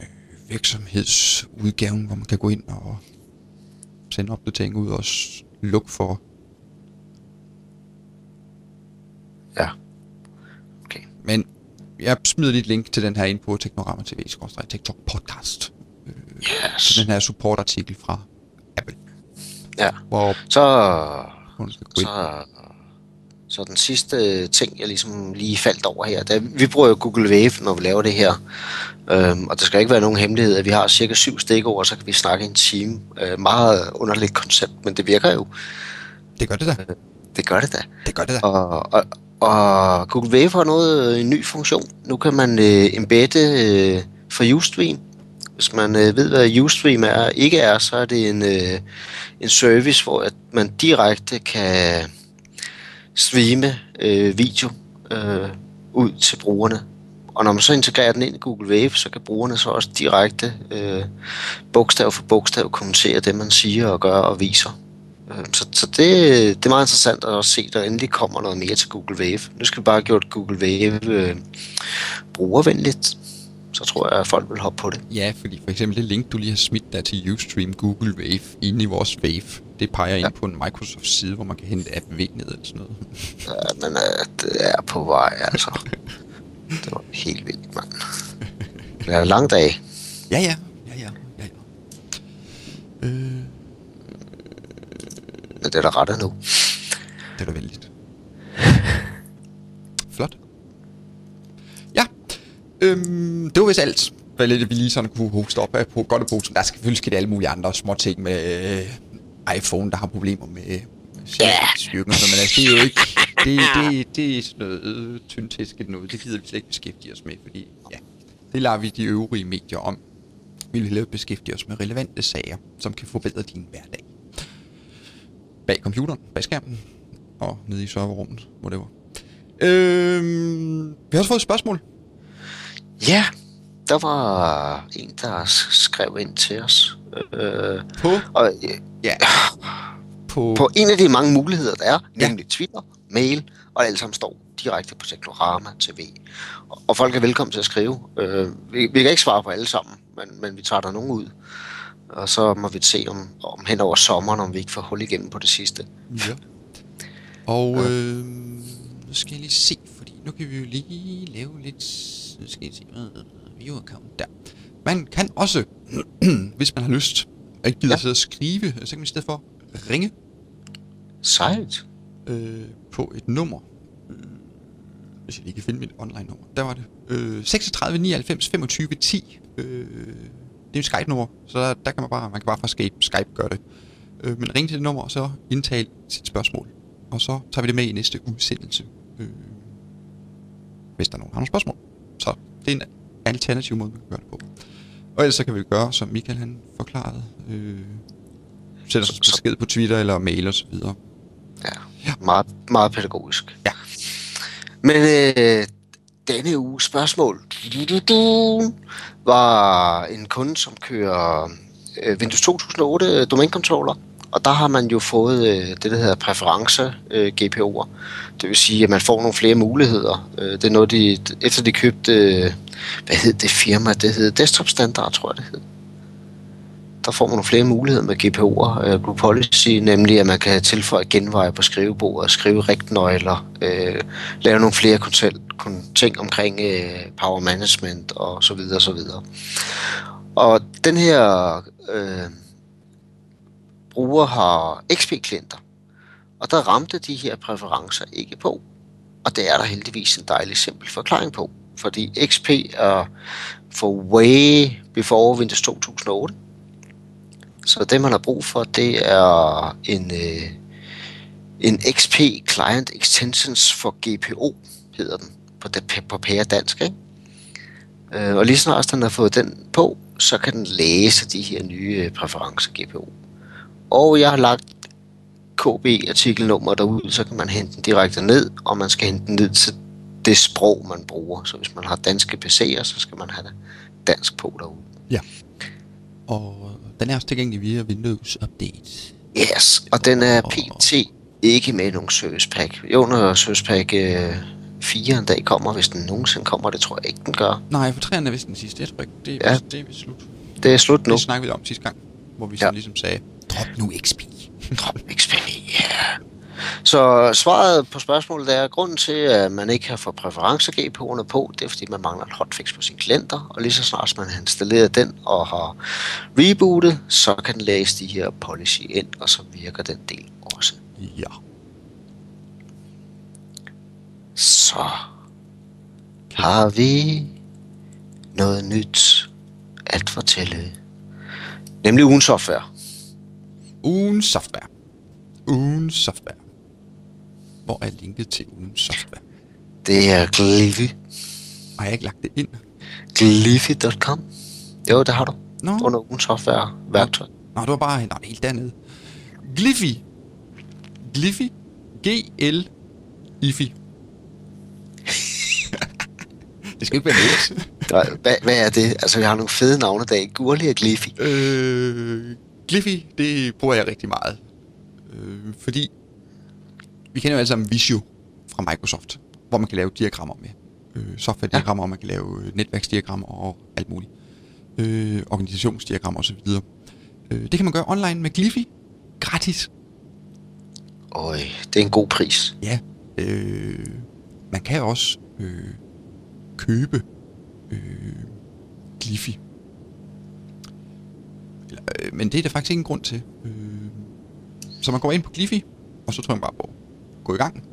øh, 0.00 0.06
virksomhedsudgaven, 0.48 2.06
hvor 2.06 2.14
man 2.14 2.24
kan 2.24 2.38
gå 2.38 2.48
ind 2.48 2.62
og 2.68 2.96
sende 4.10 4.32
opdateringer 4.32 4.80
ud 4.80 4.88
og 4.88 5.04
lukke 5.60 5.90
for. 5.90 6.20
Ja. 9.58 9.68
Okay. 10.84 11.00
Men 11.24 11.44
jeg 12.00 12.16
smider 12.24 12.50
lige 12.50 12.60
et 12.60 12.66
link 12.66 12.92
til 12.92 13.02
den 13.02 13.16
her 13.16 13.24
ind 13.24 13.38
på 13.38 13.56
Teknorama 13.56 14.02
TV, 14.02 14.18
TikTok 14.68 14.96
podcast. 15.12 15.72
Øh, 16.06 16.12
Yes. 16.36 16.84
til 16.86 17.02
den 17.04 17.12
her 17.12 17.18
supportartikel 17.20 17.96
fra 18.06 18.18
Apple, 18.76 18.94
Ja. 19.78 19.90
hvor 20.08 20.32
Så, 20.48 21.24
så, 21.96 22.08
så 23.48 23.64
den 23.64 23.76
sidste 23.76 24.46
ting, 24.46 24.78
jeg 24.80 24.88
ligesom 24.88 25.32
lige 25.34 25.56
faldt 25.56 25.86
over 25.86 26.04
her, 26.04 26.22
det 26.22 26.36
er, 26.36 26.40
vi 26.40 26.66
bruger 26.66 26.88
jo 26.88 26.96
Google 27.00 27.30
Wave, 27.30 27.50
når 27.62 27.74
vi 27.74 27.82
laver 27.82 28.02
det 28.02 28.12
her. 28.12 28.32
Øhm, 29.10 29.46
og 29.48 29.60
der 29.60 29.64
skal 29.66 29.80
ikke 29.80 29.90
være 29.90 30.00
nogen 30.00 30.16
hemmelighed, 30.16 30.56
at 30.56 30.64
vi 30.64 30.70
har 30.70 30.88
cirka 30.88 31.14
syv 31.14 31.38
stikord, 31.38 31.76
og 31.78 31.86
så 31.86 31.96
kan 31.96 32.06
vi 32.06 32.12
snakke 32.12 32.44
i 32.44 32.48
en 32.48 32.54
time. 32.54 33.00
Øh, 33.20 33.40
meget 33.40 33.90
underligt 33.94 34.34
koncept, 34.34 34.84
men 34.84 34.94
det 34.94 35.06
virker 35.06 35.32
jo. 35.32 35.46
Det 36.40 36.48
gør 36.48 36.56
det 36.56 36.66
da. 36.66 36.76
Det 37.36 37.46
gør 37.46 37.60
det 37.60 37.72
da. 37.72 37.78
Det 38.06 38.14
gør 38.14 38.24
det 38.24 38.34
da. 38.34 38.46
Og, 38.46 38.92
og, 38.92 39.04
og 39.40 40.08
Google 40.08 40.30
Wave 40.30 40.50
har 40.50 40.64
noget, 40.64 41.14
øh, 41.14 41.20
en 41.20 41.30
ny 41.30 41.44
funktion. 41.44 41.82
Nu 42.06 42.16
kan 42.16 42.34
man 42.34 42.58
øh, 42.58 42.96
embedde 42.96 43.64
øh, 43.64 44.02
fra 44.32 44.44
Ustream. 44.54 44.98
Hvis 45.54 45.72
man 45.72 45.96
øh, 45.96 46.16
ved, 46.16 46.28
hvad 46.28 46.60
Ustream 46.60 47.04
er, 47.04 47.28
ikke 47.28 47.58
er, 47.58 47.78
så 47.78 47.96
er 47.96 48.04
det 48.04 48.28
en, 48.28 48.42
øh, 48.42 48.80
en 49.40 49.48
service, 49.48 50.04
hvor 50.04 50.20
at 50.20 50.34
man 50.52 50.72
direkte 50.80 51.38
kan 51.38 52.10
streame 53.14 53.74
øh, 54.00 54.38
video 54.38 54.68
øh, 55.10 55.48
ud 55.92 56.12
til 56.12 56.36
brugerne. 56.36 56.80
Og 57.34 57.44
når 57.44 57.52
man 57.52 57.62
så 57.62 57.72
integrerer 57.72 58.12
den 58.12 58.22
ind 58.22 58.34
i 58.34 58.38
Google 58.38 58.68
Wave, 58.68 58.90
så 58.90 59.10
kan 59.10 59.20
brugerne 59.20 59.56
så 59.56 59.70
også 59.70 59.88
direkte 59.98 60.52
øh, 60.70 61.02
bogstav 61.72 62.12
for 62.12 62.22
bogstav 62.22 62.70
kommentere 62.70 63.20
det, 63.20 63.34
man 63.34 63.50
siger 63.50 63.88
og 63.88 64.00
gør 64.00 64.16
og 64.16 64.40
viser. 64.40 64.78
Øh, 65.30 65.44
Så, 65.52 65.66
så 65.72 65.86
det, 65.86 65.96
det 66.56 66.66
er 66.66 66.68
meget 66.68 66.84
interessant 66.84 67.24
at 67.24 67.44
se, 67.44 67.64
at 67.66 67.72
der 67.72 67.82
endelig 67.82 68.10
kommer 68.10 68.40
noget 68.42 68.58
mere 68.58 68.74
til 68.74 68.88
Google 68.88 69.16
Wave. 69.18 69.40
Nu 69.58 69.64
skal 69.64 69.80
vi 69.80 69.84
bare 69.84 69.94
have 69.94 70.02
gjort 70.02 70.30
Google 70.30 70.58
Wave 70.58 71.00
øh, 71.04 71.36
brugervenligt. 72.32 73.18
Så 73.72 73.84
tror 73.84 74.08
jeg, 74.12 74.20
at 74.20 74.26
folk 74.26 74.50
vil 74.50 74.58
hoppe 74.58 74.76
på 74.76 74.90
det. 74.90 75.00
Ja, 75.14 75.32
fordi 75.40 75.60
for 75.64 75.70
eksempel 75.70 75.96
det 75.96 76.04
link, 76.04 76.32
du 76.32 76.38
lige 76.38 76.50
har 76.50 76.56
smidt 76.56 76.92
der 76.92 77.00
til 77.00 77.32
Ustream 77.32 77.72
Google 77.72 78.14
Wave 78.18 78.40
inde 78.60 78.82
i 78.82 78.84
vores 78.86 79.18
Wave, 79.22 79.42
det 79.80 79.90
peger 79.92 80.16
ind 80.16 80.32
på 80.32 80.46
en 80.46 80.56
Microsoft-side, 80.64 81.34
hvor 81.34 81.44
man 81.44 81.56
kan 81.56 81.66
hente 81.66 81.96
app 81.96 82.04
ned 82.10 82.28
eller 82.38 82.56
sådan 82.64 82.80
noget. 82.80 82.96
Ja, 83.46 83.88
men 83.88 83.96
øh, 83.96 84.26
det 84.40 84.56
er 84.60 84.82
på 84.82 85.04
vej, 85.04 85.38
altså. 85.40 85.78
Det 86.84 86.92
var 86.92 87.04
helt 87.12 87.46
vildt, 87.46 87.74
mand. 87.74 87.88
Det 88.98 89.14
er 89.14 89.22
en 89.22 89.28
lang 89.28 89.50
dag. 89.50 89.80
Ja, 90.30 90.38
ja. 90.38 90.56
Ja, 90.88 91.00
ja. 91.00 91.10
ja, 91.38 91.44
ja. 93.02 93.08
Øh, 93.08 93.32
Men 95.54 95.62
det 95.74 95.84
er 95.84 95.90
der 95.90 95.96
rettet 96.00 96.20
nu. 96.22 96.32
det 97.38 97.40
er 97.40 97.44
da 97.44 97.52
venligt. 97.52 97.90
Flot. 100.16 100.38
Ja. 101.94 102.04
Øhm, 102.80 103.50
det 103.50 103.60
var 103.60 103.66
vist 103.66 103.80
alt, 103.80 104.12
hvad 104.36 104.46
lidt 104.46 104.70
vi 104.70 104.74
lige 104.74 104.90
sådan 104.90 105.10
kunne 105.10 105.30
hoste 105.30 105.58
op 105.58 105.74
af 105.76 105.88
på 105.88 106.02
godt 106.02 106.22
på. 106.30 106.40
Der 106.54 106.62
skal 106.62 106.78
selvfølgelig 106.78 106.98
ske 106.98 107.16
alle 107.16 107.28
mulige 107.28 107.48
andre 107.48 107.74
små 107.74 107.94
ting 107.94 108.20
med 108.22 108.38
øh, 108.78 109.56
iPhone, 109.56 109.90
der 109.90 109.96
har 109.96 110.06
problemer 110.06 110.46
med 110.46 110.80
Ja. 111.40 111.52
styrken 111.76 112.12
og 112.12 112.18
sådan, 112.18 112.32
men 112.34 112.40
altså, 112.40 112.60
det 112.60 112.66
er 112.66 112.76
jo 112.76 112.82
ikke, 112.84 113.00
det, 113.44 113.60
det, 113.90 114.16
det 114.16 114.38
er 114.38 114.42
sådan 114.42 114.66
noget 114.66 114.82
øh, 114.82 115.20
tyndtæsket 115.28 115.88
noget, 115.88 116.12
det 116.12 116.20
gider 116.20 116.40
vi 116.40 116.46
slet 116.46 116.56
ikke 116.56 116.68
beskæftige 116.68 117.12
os 117.12 117.24
med, 117.24 117.34
fordi 117.42 117.68
ja, 117.92 117.96
det 118.52 118.62
lader 118.62 118.76
vi 118.76 118.88
de 118.88 119.04
øvrige 119.04 119.44
medier 119.44 119.78
om. 119.78 119.98
Vi 120.72 120.78
vil 120.78 120.88
hellere 120.88 121.06
beskæftige 121.06 121.54
os 121.54 121.68
med 121.68 121.80
relevante 121.80 122.22
sager, 122.22 122.56
som 122.78 122.92
kan 122.92 123.06
forbedre 123.06 123.42
din 123.42 123.66
hverdag. 123.70 124.03
Bag 125.66 125.76
computeren, 125.82 126.18
bag 126.34 126.44
skærmen, 126.44 126.80
og 127.40 127.58
nede 127.68 127.82
i 127.84 127.86
serverrummet, 127.86 128.48
whatever. 128.62 128.84
Øhm, 129.62 130.88
vi 130.90 130.94
har 131.12 131.18
også 131.18 131.28
fået 131.28 131.38
et 131.38 131.42
spørgsmål. 131.42 131.80
Ja, 133.08 133.24
der 133.88 133.98
var 133.98 134.86
en, 134.96 135.10
der 135.22 135.42
skrev 135.70 136.16
ind 136.20 136.36
til 136.36 136.62
os. 136.62 136.98
Øh, 137.32 137.80
På, 137.98 138.08
og 138.34 138.52
øh, 138.64 138.70
ja, 139.04 139.14
på, 140.28 140.54
på 140.58 140.68
en 140.76 140.90
af 140.90 140.98
de 140.98 141.08
mange 141.08 141.32
muligheder, 141.32 141.74
der 141.74 141.84
er, 141.84 141.98
Ja. 142.20 142.28
nemlig 142.28 142.48
Twitter, 142.48 142.80
mail, 143.10 143.50
og 143.74 143.86
alt 143.86 143.98
sammen 143.98 144.14
står 144.14 144.36
direkte 144.64 144.94
på 144.94 145.06
Teknorama 145.06 145.70
TV. 145.78 146.00
Og, 146.70 146.82
og 146.88 146.96
folk 146.96 147.16
er 147.16 147.20
velkommen 147.20 147.52
til 147.52 147.58
at 147.58 147.64
skrive. 147.64 148.00
Øh, 148.18 148.48
vi, 148.72 148.86
vi 148.92 149.02
kan 149.02 149.10
ikke 149.10 149.22
svare 149.22 149.42
på 149.42 149.50
alle 149.50 149.66
sammen, 149.66 149.94
men, 150.16 150.40
men 150.40 150.56
vi 150.56 150.62
tager 150.62 150.80
der 150.80 150.92
nogen 150.92 151.10
ud. 151.10 151.28
Og 152.08 152.28
så 152.28 152.54
må 152.54 152.68
vi 152.68 152.78
se 152.82 153.04
om, 153.08 153.28
om 153.44 153.64
hen 153.66 153.80
over 153.80 153.94
sommeren, 153.94 154.40
om 154.40 154.52
vi 154.54 154.58
ikke 154.58 154.70
får 154.72 154.80
hul 154.82 155.02
igennem 155.02 155.30
på 155.30 155.38
det 155.38 155.48
sidste. 155.48 155.86
Ja. 156.28 156.34
Og 157.46 157.76
øh, 157.90 158.24
nu 159.06 159.12
skal 159.12 159.32
jeg 159.32 159.40
lige 159.40 159.50
se, 159.50 159.76
fordi 159.96 160.12
nu 160.26 160.32
kan 160.32 160.50
vi 160.50 160.58
jo 160.58 160.64
lige 160.64 161.26
lave 161.26 161.60
lidt... 161.62 161.84
Nu 162.40 162.46
skal 162.46 162.64
jeg 162.66 162.74
se... 162.74 162.86
Øh, 162.96 163.60
view 163.60 163.76
account 163.76 164.18
der. 164.18 164.24
Man 164.86 165.06
kan 165.06 165.28
også, 165.36 165.64
hvis 166.56 166.74
man 166.74 166.84
har 166.84 166.90
lyst, 166.92 167.28
og 167.62 167.66
ikke 167.66 167.80
gider 167.80 167.92
Ja. 167.92 167.96
ja. 167.96 168.00
sidde 168.00 168.12
og 168.12 168.16
skrive, 168.16 168.72
så 168.84 168.90
kan 168.90 168.98
man 168.98 169.02
i 169.02 169.06
stedet 169.06 169.24
for 169.24 169.42
ringe 169.90 170.10
Sejt. 171.22 171.86
øh, 172.26 172.64
på 172.92 173.12
et 173.16 173.28
nummer. 173.28 173.58
Øh, 174.10 174.16
hvis 175.24 175.36
jeg 175.38 175.44
lige 175.44 175.54
kan 175.54 175.62
finde 175.62 175.80
mit 175.80 175.90
online 175.98 176.24
nummer. 176.28 176.44
Der 176.56 176.62
var 176.62 176.74
det. 176.74 176.84
Øh, 177.08 177.44
36 177.44 177.98
99 177.98 178.48
25 178.48 178.88
10. 179.00 179.38
Øh, 179.58 179.86
det 180.74 180.78
er 180.78 180.82
et 180.82 180.86
Skype-nummer, 180.86 181.26
så 181.46 181.58
der, 181.58 181.74
der 181.74 181.90
kan 181.90 182.00
man 182.00 182.10
bare, 182.10 182.30
man 182.30 182.40
kan 182.40 182.46
bare 182.46 182.58
fra 182.58 182.68
Skype, 182.68 182.94
Skype 183.00 183.28
gøre 183.34 183.48
det. 183.48 183.60
Øh, 184.24 184.40
men 184.40 184.54
ring 184.54 184.68
til 184.68 184.74
det 184.74 184.82
nummer, 184.82 185.02
og 185.02 185.10
så 185.10 185.30
indtal 185.50 185.86
sit 186.08 186.26
spørgsmål. 186.26 186.68
Og 187.10 187.20
så 187.20 187.40
tager 187.52 187.62
vi 187.62 187.66
det 187.66 187.74
med 187.74 187.84
i 187.84 187.92
næste 187.92 188.20
udsendelse. 188.28 188.84
Øh, 189.18 189.28
hvis 190.96 191.08
der 191.08 191.16
er 191.16 191.18
nogen, 191.18 191.30
der 191.30 191.34
har 191.34 191.40
nogle 191.40 191.46
spørgsmål. 191.46 191.76
Så 192.18 192.34
det 192.64 192.72
er 192.72 192.76
en 192.76 192.82
alternativ 193.24 193.76
måde, 193.76 193.90
man 193.90 194.00
kan 194.00 194.08
gøre 194.08 194.18
det 194.18 194.26
på. 194.26 194.38
Og 195.16 195.22
ellers 195.24 195.34
så 195.34 195.44
kan 195.44 195.54
vi 195.54 195.62
gøre, 195.62 195.92
som 195.92 196.08
Michael 196.08 196.38
han 196.38 196.58
forklarede. 196.76 197.22
Øh, 197.50 197.78
sætter 198.88 199.08
os 199.12 199.20
besked 199.20 199.56
på 199.56 199.66
Twitter 199.66 199.98
eller 199.98 200.18
mail 200.18 200.46
og 200.48 200.54
så 200.54 200.64
videre. 200.70 200.94
Ja, 201.64 201.70
ja. 202.06 202.12
Meget, 202.20 202.46
meget 202.70 202.92
pædagogisk. 202.92 203.58
Ja. 203.66 203.72
Men 204.82 204.96
øh, 204.96 205.66
denne 206.28 206.58
uge 206.58 206.80
spørgsmål 206.80 207.40
var 209.24 210.04
en 210.04 210.26
kunde, 210.26 210.56
som 210.56 210.72
kører 210.80 211.50
øh, 212.02 212.16
Windows 212.20 212.40
2008 212.40 213.06
øh, 213.06 213.26
domænekontroller. 213.30 213.94
Og 214.30 214.44
der 214.44 214.50
har 214.50 214.68
man 214.68 214.86
jo 214.86 214.98
fået 214.98 215.48
øh, 215.48 215.68
det, 215.68 215.90
der 215.90 215.96
hedder 215.96 216.14
præference 216.14 216.92
øh, 217.10 217.32
GPO'er. 217.40 217.86
Det 218.40 218.48
vil 218.48 218.56
sige, 218.56 218.84
at 218.84 218.90
man 218.90 219.00
får 219.00 219.16
nogle 219.16 219.32
flere 219.32 219.54
muligheder. 219.54 220.28
Øh, 220.38 220.52
det 220.52 220.64
er 220.64 220.70
noget, 220.70 220.90
de, 220.90 221.18
efter 221.40 221.62
de 221.62 221.72
købte, 221.72 222.12
øh, 222.12 222.52
hvad 223.06 223.16
hed 223.16 223.32
det 223.32 223.50
firma? 223.50 223.92
Det 223.92 224.14
hed 224.14 224.30
Desktop 224.30 224.68
Standard, 224.68 225.12
tror 225.12 225.32
jeg 225.32 225.36
det 225.36 225.44
hed. 225.52 225.60
Der 227.04 227.12
får 227.12 227.26
man 227.26 227.30
nogle 227.32 227.44
flere 227.44 227.64
muligheder 227.64 228.06
med 228.06 228.24
GPO'er. 228.24 228.88
Øh, 228.88 229.02
Group 229.02 229.16
Policy, 229.16 229.68
nemlig 229.68 230.20
at 230.20 230.26
man 230.26 230.38
kan 230.38 230.62
tilføje 230.62 231.04
genveje 231.10 231.52
på 231.52 231.62
skrivebordet, 231.62 232.30
skrive 232.30 232.60
rigtnøgler, 232.60 233.46
øh, 233.62 234.00
lave 234.40 234.58
nogle 234.58 234.72
flere 234.72 234.98
ting 235.94 236.20
omkring 236.20 236.60
øh, 236.60 237.12
power 237.16 237.40
management 237.40 238.12
og 238.12 238.44
så 238.44 238.54
videre 238.54 238.76
og 238.76 238.82
så 238.82 238.92
videre. 238.92 239.22
Og 240.36 240.60
den 240.84 240.96
her 240.96 241.56
øh, 241.88 242.30
bruger 243.90 244.26
har 244.26 244.84
XP-klienter, 244.94 245.58
og 246.40 246.50
der 246.50 246.68
ramte 246.68 246.98
de 246.98 247.14
her 247.14 247.36
præferencer 247.36 248.04
ikke 248.12 248.36
på. 248.36 248.60
Og 249.24 249.36
det 249.36 249.52
er 249.52 249.56
der 249.58 249.64
heldigvis 249.64 250.16
en 250.16 250.24
dejlig 250.28 250.56
simpel 250.56 250.90
forklaring 250.90 251.32
på, 251.32 251.50
fordi 251.76 252.26
XP 252.26 252.50
er 252.74 253.04
for 253.70 253.90
way 253.90 254.70
before 254.94 255.38
Windows 255.38 255.62
2008. 255.62 256.34
Så 257.66 257.84
det, 257.84 258.00
man 258.00 258.10
har 258.10 258.18
brug 258.18 258.44
for, 258.44 258.64
det 258.64 259.12
er 259.12 259.76
en, 259.84 260.10
øh, 260.14 260.50
en 261.60 261.80
XP 261.80 262.16
Client 262.50 262.90
Extensions 262.94 263.72
for 263.72 263.96
GPO, 264.00 264.56
hedder 264.96 265.16
den 265.16 265.33
på, 265.64 266.00
på 266.08 266.18
pære 266.18 266.44
dansk. 266.44 266.80
Ikke? 266.82 266.94
Øh, 268.14 268.36
og 268.36 268.46
lige 268.46 268.56
snart 268.56 268.90
den 268.90 269.02
har 269.02 269.08
fået 269.08 269.34
den 269.34 269.58
på, 269.72 269.98
så 270.18 270.38
kan 270.38 270.52
den 270.52 270.66
læse 270.66 271.28
de 271.28 271.40
her 271.42 271.62
nye 271.62 272.02
øh, 272.04 272.10
præferencer 272.10 272.70
GPO. 272.70 273.12
Og 273.90 274.20
jeg 274.20 274.30
har 274.30 274.36
lagt 274.36 274.64
KB-artikelnummer 275.56 276.74
derude, 276.74 277.10
så 277.10 277.24
kan 277.24 277.36
man 277.36 277.48
hente 277.48 277.74
den 277.74 277.82
direkte 277.82 278.26
ned, 278.26 278.50
og 278.64 278.78
man 278.78 278.88
skal 278.88 279.06
hente 279.06 279.26
den 279.26 279.34
ned 279.34 279.50
til 279.50 279.74
det 280.24 280.36
sprog, 280.36 280.86
man 280.88 281.04
bruger. 281.08 281.44
Så 281.44 281.56
hvis 281.56 281.74
man 281.74 281.84
har 281.84 281.96
danske 281.96 282.38
PC'er, 282.44 282.82
så 282.82 283.00
skal 283.00 283.18
man 283.18 283.30
have 283.30 283.46
det 283.46 283.54
dansk 284.06 284.36
på 284.36 284.56
derude. 284.58 284.80
Ja. 285.10 285.20
Og 286.26 286.70
den 287.00 287.10
er 287.10 287.14
også 287.14 287.26
tilgængelig 287.26 287.60
via 287.60 287.82
Windows 287.82 288.38
Update. 288.42 289.14
Yes, 289.38 289.84
og 289.92 290.04
den 290.04 290.22
er 290.22 290.40
pt. 290.40 290.92
ikke 291.42 291.72
med 291.72 291.92
nogen 291.92 292.10
service 292.10 292.48
pack. 292.48 292.84
Jo, 292.92 293.06
når 293.06 293.34
service 293.34 293.64
pack 293.64 293.94
øh, 293.94 294.36
4 294.84 295.18
en 295.18 295.24
dag 295.24 295.44
kommer, 295.44 295.72
hvis 295.72 295.88
den 295.88 296.06
nogensinde 296.06 296.44
kommer, 296.44 296.70
det 296.70 296.80
tror 296.80 296.98
jeg 297.02 297.06
ikke, 297.06 297.20
den 297.26 297.34
gør. 297.34 297.62
Nej, 297.70 297.92
for 297.92 298.00
3 298.00 298.16
er 298.16 298.30
vist 298.30 298.46
den 298.46 298.56
sidste. 298.56 298.80
Jeg 298.80 298.88
tror 298.88 299.00
ikke, 299.00 299.12
det 299.24 299.34
er, 299.34 299.38
ja. 299.44 299.52
vist, 299.52 299.72
det 299.72 299.80
er 299.80 299.84
vist 299.84 300.00
slut. 300.00 300.16
Det 300.62 300.74
er 300.74 300.76
slut 300.76 301.06
nu. 301.06 301.12
Det 301.12 301.20
snakkede 301.20 301.46
vi 301.46 301.52
om 301.52 301.64
sidste 301.64 301.84
gang, 301.84 301.96
hvor 302.38 302.46
vi 302.46 302.58
ja. 302.60 302.70
ligesom 302.70 302.96
sagde, 302.96 303.18
drop 303.48 303.66
nu 303.78 303.92
XP. 304.04 304.22
drop 304.78 304.98
XP, 305.16 305.32
ja. 305.32 305.84
Yeah. 305.84 306.18
Så 306.84 307.30
svaret 307.32 307.88
på 307.88 307.98
spørgsmålet 307.98 308.56
er, 308.56 308.64
at 308.64 308.70
grunden 308.70 308.96
til, 308.96 309.12
at 309.12 309.52
man 309.52 309.70
ikke 309.70 309.88
har 309.88 309.96
fået 309.96 310.16
præferencer 310.16 310.72
GPU'erne 310.72 311.22
på, 311.22 311.52
det 311.58 311.64
er, 311.64 311.68
fordi 311.68 311.86
man 311.90 312.00
mangler 312.00 312.24
en 312.24 312.32
hotfix 312.32 312.74
på 312.74 312.82
sine 312.82 312.98
klienter, 312.98 313.46
og 313.50 313.62
lige 313.62 313.72
så 313.72 313.82
snart 313.82 314.14
man 314.16 314.28
har 314.28 314.40
installeret 314.40 314.94
den 314.94 315.14
og 315.26 315.46
har 315.46 315.76
rebootet, 316.38 317.00
så 317.08 317.34
kan 317.34 317.54
den 317.54 317.62
læse 317.62 317.98
de 317.98 318.06
her 318.06 318.30
policy 318.30 318.80
ind, 318.90 319.06
og 319.20 319.28
så 319.28 319.42
virker 319.52 319.82
den 319.82 319.98
del 320.08 320.26
også. 320.42 320.74
Ja. 321.00 321.24
Så 324.34 324.84
har 326.34 326.68
vi 326.68 327.22
noget 328.34 328.64
nyt 328.64 329.30
at 329.86 330.10
fortælle. 330.10 330.72
Nemlig 331.84 332.04
ugen 332.04 332.20
software. 332.20 332.62
Ugen 333.84 334.22
software. 334.22 334.66
Ugen 335.48 335.90
software. 335.90 336.36
Hvor 337.64 337.78
er 337.84 337.90
linket 338.00 338.28
til 338.28 338.46
ugen 338.56 338.76
software? 338.76 339.22
Det 339.86 340.10
er 340.10 340.26
Gliffy. 340.26 340.94
Har 341.78 341.84
jeg 341.84 341.92
ikke 341.92 342.04
lagt 342.04 342.22
det 342.22 342.30
ind? 342.36 342.48
Gliffy.com. 343.14 344.24
Jo, 344.90 345.02
det 345.02 345.14
har 345.14 345.24
du. 345.24 345.32
Nå. 345.62 345.78
Under 345.82 346.00
ugen 346.00 346.20
software 346.20 346.74
værktøj. 346.88 347.26
Nå, 347.56 347.60
det 347.60 347.68
var 347.68 347.76
bare 347.76 348.06
nej, 348.06 348.18
helt 348.24 348.42
dernede. 348.42 348.72
Gliffy. 349.56 349.98
Gliffy. 351.14 351.48
G-L-Iffy. 352.06 353.83
Det 356.84 356.86
skal 356.86 356.96
ikke 356.96 357.06
være 357.06 357.16
let. 357.16 357.68
hvad, 358.22 358.34
hvad 358.42 358.66
er 358.66 358.70
det? 358.70 358.84
Altså, 358.84 359.18
vi 359.18 359.24
har 359.24 359.34
nogle 359.34 359.48
fede 359.48 359.78
navne 359.78 360.04
der. 360.04 360.26
Gurli 360.34 360.68
og 360.68 360.74
Gliffy. 360.74 361.08
Øh, 361.20 362.36
Gliffy, 362.68 363.04
det 363.18 363.54
bruger 363.54 363.74
jeg 363.74 363.86
rigtig 363.86 364.08
meget. 364.08 364.38
Øh, 365.12 365.54
fordi 365.58 365.88
vi 367.12 367.20
kender 367.20 367.34
jo 367.34 367.38
alle 367.38 367.46
sammen 367.46 367.70
Visio 367.70 368.00
fra 368.48 368.62
Microsoft, 368.70 369.20
hvor 369.48 369.58
man 369.58 369.68
kan 369.68 369.76
lave 369.76 369.90
diagrammer 369.98 370.34
med. 370.40 370.48
Øh, 370.96 371.18
software-diagrammer, 371.18 371.84
ja. 371.84 371.86
man 371.86 371.98
kan 371.98 372.08
lave 372.08 372.42
øh, 372.44 372.52
netværksdiagrammer 372.54 373.26
og 373.26 373.58
alt 373.76 373.88
muligt. 373.90 374.12
Øh, 374.78 375.22
organisationsdiagrammer 375.30 376.20
osv. 376.20 376.36
Øh, 377.30 377.42
det 377.42 377.50
kan 377.50 377.64
man 377.64 377.72
gøre 377.72 377.84
online 377.86 378.20
med 378.20 378.30
Gliffy. 378.30 378.68
Gratis. 379.20 379.70
Øj, 381.12 381.38
det 381.74 381.80
er 381.80 381.84
en 381.84 381.90
god 381.90 382.06
pris. 382.06 382.56
Ja. 382.62 382.78
Øh, 383.18 383.86
man 384.52 384.60
kan 384.60 384.82
også 384.82 385.18
øh, 385.40 385.68
købe 386.56 387.02
øh, 387.70 388.24
Gliffy. 389.00 389.30
Øh, 391.72 392.14
men 392.14 392.28
det 392.28 392.38
er 392.38 392.42
der 392.42 392.48
faktisk 392.48 392.70
ingen 392.70 392.84
grund 392.84 393.02
til. 393.02 393.22
Øh, 393.44 393.52
så 394.80 394.90
man 394.90 395.00
går 395.00 395.12
ind 395.12 395.22
på 395.22 395.30
Gliffy, 395.30 395.60
og 396.06 396.14
så 396.14 396.22
tror 396.22 396.34
man 396.34 396.40
bare 396.40 396.52
på 396.58 396.70
gå 397.24 397.34
i 397.34 397.36
gang. 397.36 397.64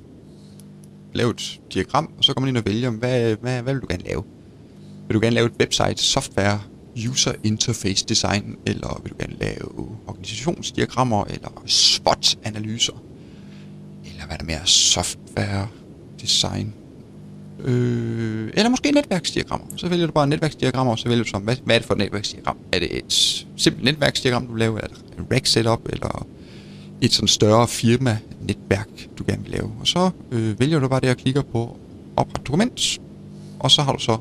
Lav 1.13 1.29
et 1.29 1.61
diagram, 1.73 2.13
og 2.17 2.23
så 2.23 2.33
går 2.33 2.41
man 2.41 2.49
ind 2.49 2.57
og 2.57 2.65
vælger, 2.65 2.89
hvad, 2.89 3.35
hvad, 3.35 3.61
hvad 3.61 3.73
vil 3.73 3.81
du 3.81 3.87
gerne 3.89 4.03
lave? 4.03 4.23
Vil 5.07 5.15
du 5.15 5.19
gerne 5.21 5.33
lave 5.33 5.47
et 5.47 5.53
website, 5.59 5.97
software, 5.97 6.59
user 7.09 7.33
interface 7.43 8.05
design, 8.05 8.57
eller 8.65 9.01
vil 9.03 9.11
du 9.11 9.17
gerne 9.19 9.35
lave 9.39 9.97
organisationsdiagrammer, 10.07 11.23
eller 11.23 11.63
SWOT-analyser, 11.65 13.03
eller 14.05 14.25
hvad 14.27 14.37
der 14.37 14.43
mere, 14.43 14.65
software 14.65 15.67
design, 16.21 16.73
øh, 17.65 18.49
eller 18.53 18.69
måske 18.69 18.91
netværksdiagrammer. 18.91 19.65
Så 19.75 19.87
vælger 19.87 20.05
du 20.05 20.11
bare 20.11 20.27
netværksdiagrammer, 20.27 20.91
og 20.91 20.99
så 20.99 21.09
vælger 21.09 21.23
du 21.23 21.29
som, 21.29 21.41
hvad, 21.41 21.55
hvad 21.65 21.75
er 21.75 21.79
det 21.79 21.87
for 21.87 21.93
et 21.93 21.97
netværksdiagram? 21.97 22.57
Er 22.71 22.79
det 22.79 22.97
et 22.97 23.45
simpelt 23.55 23.85
netværksdiagram, 23.85 24.47
du 24.47 24.55
laver, 24.55 24.77
er 24.77 24.87
det 24.87 24.97
en 25.19 25.25
rack 25.31 25.45
setup, 25.45 25.79
eller 25.89 26.27
et 27.01 27.13
sådan 27.13 27.27
større 27.27 27.67
firma-netværk, 27.67 28.89
du 29.17 29.23
gerne 29.27 29.43
vil 29.43 29.51
lave. 29.51 29.71
Og 29.79 29.87
så 29.87 30.09
øh, 30.31 30.59
vælger 30.59 30.79
du 30.79 30.87
bare 30.87 30.99
det 30.99 31.09
og 31.09 31.17
klikker 31.17 31.41
på 31.41 31.77
opret 32.15 32.47
dokument, 32.47 32.99
og 33.59 33.71
så 33.71 33.81
har 33.81 33.93
du 33.93 33.99
så 33.99 34.17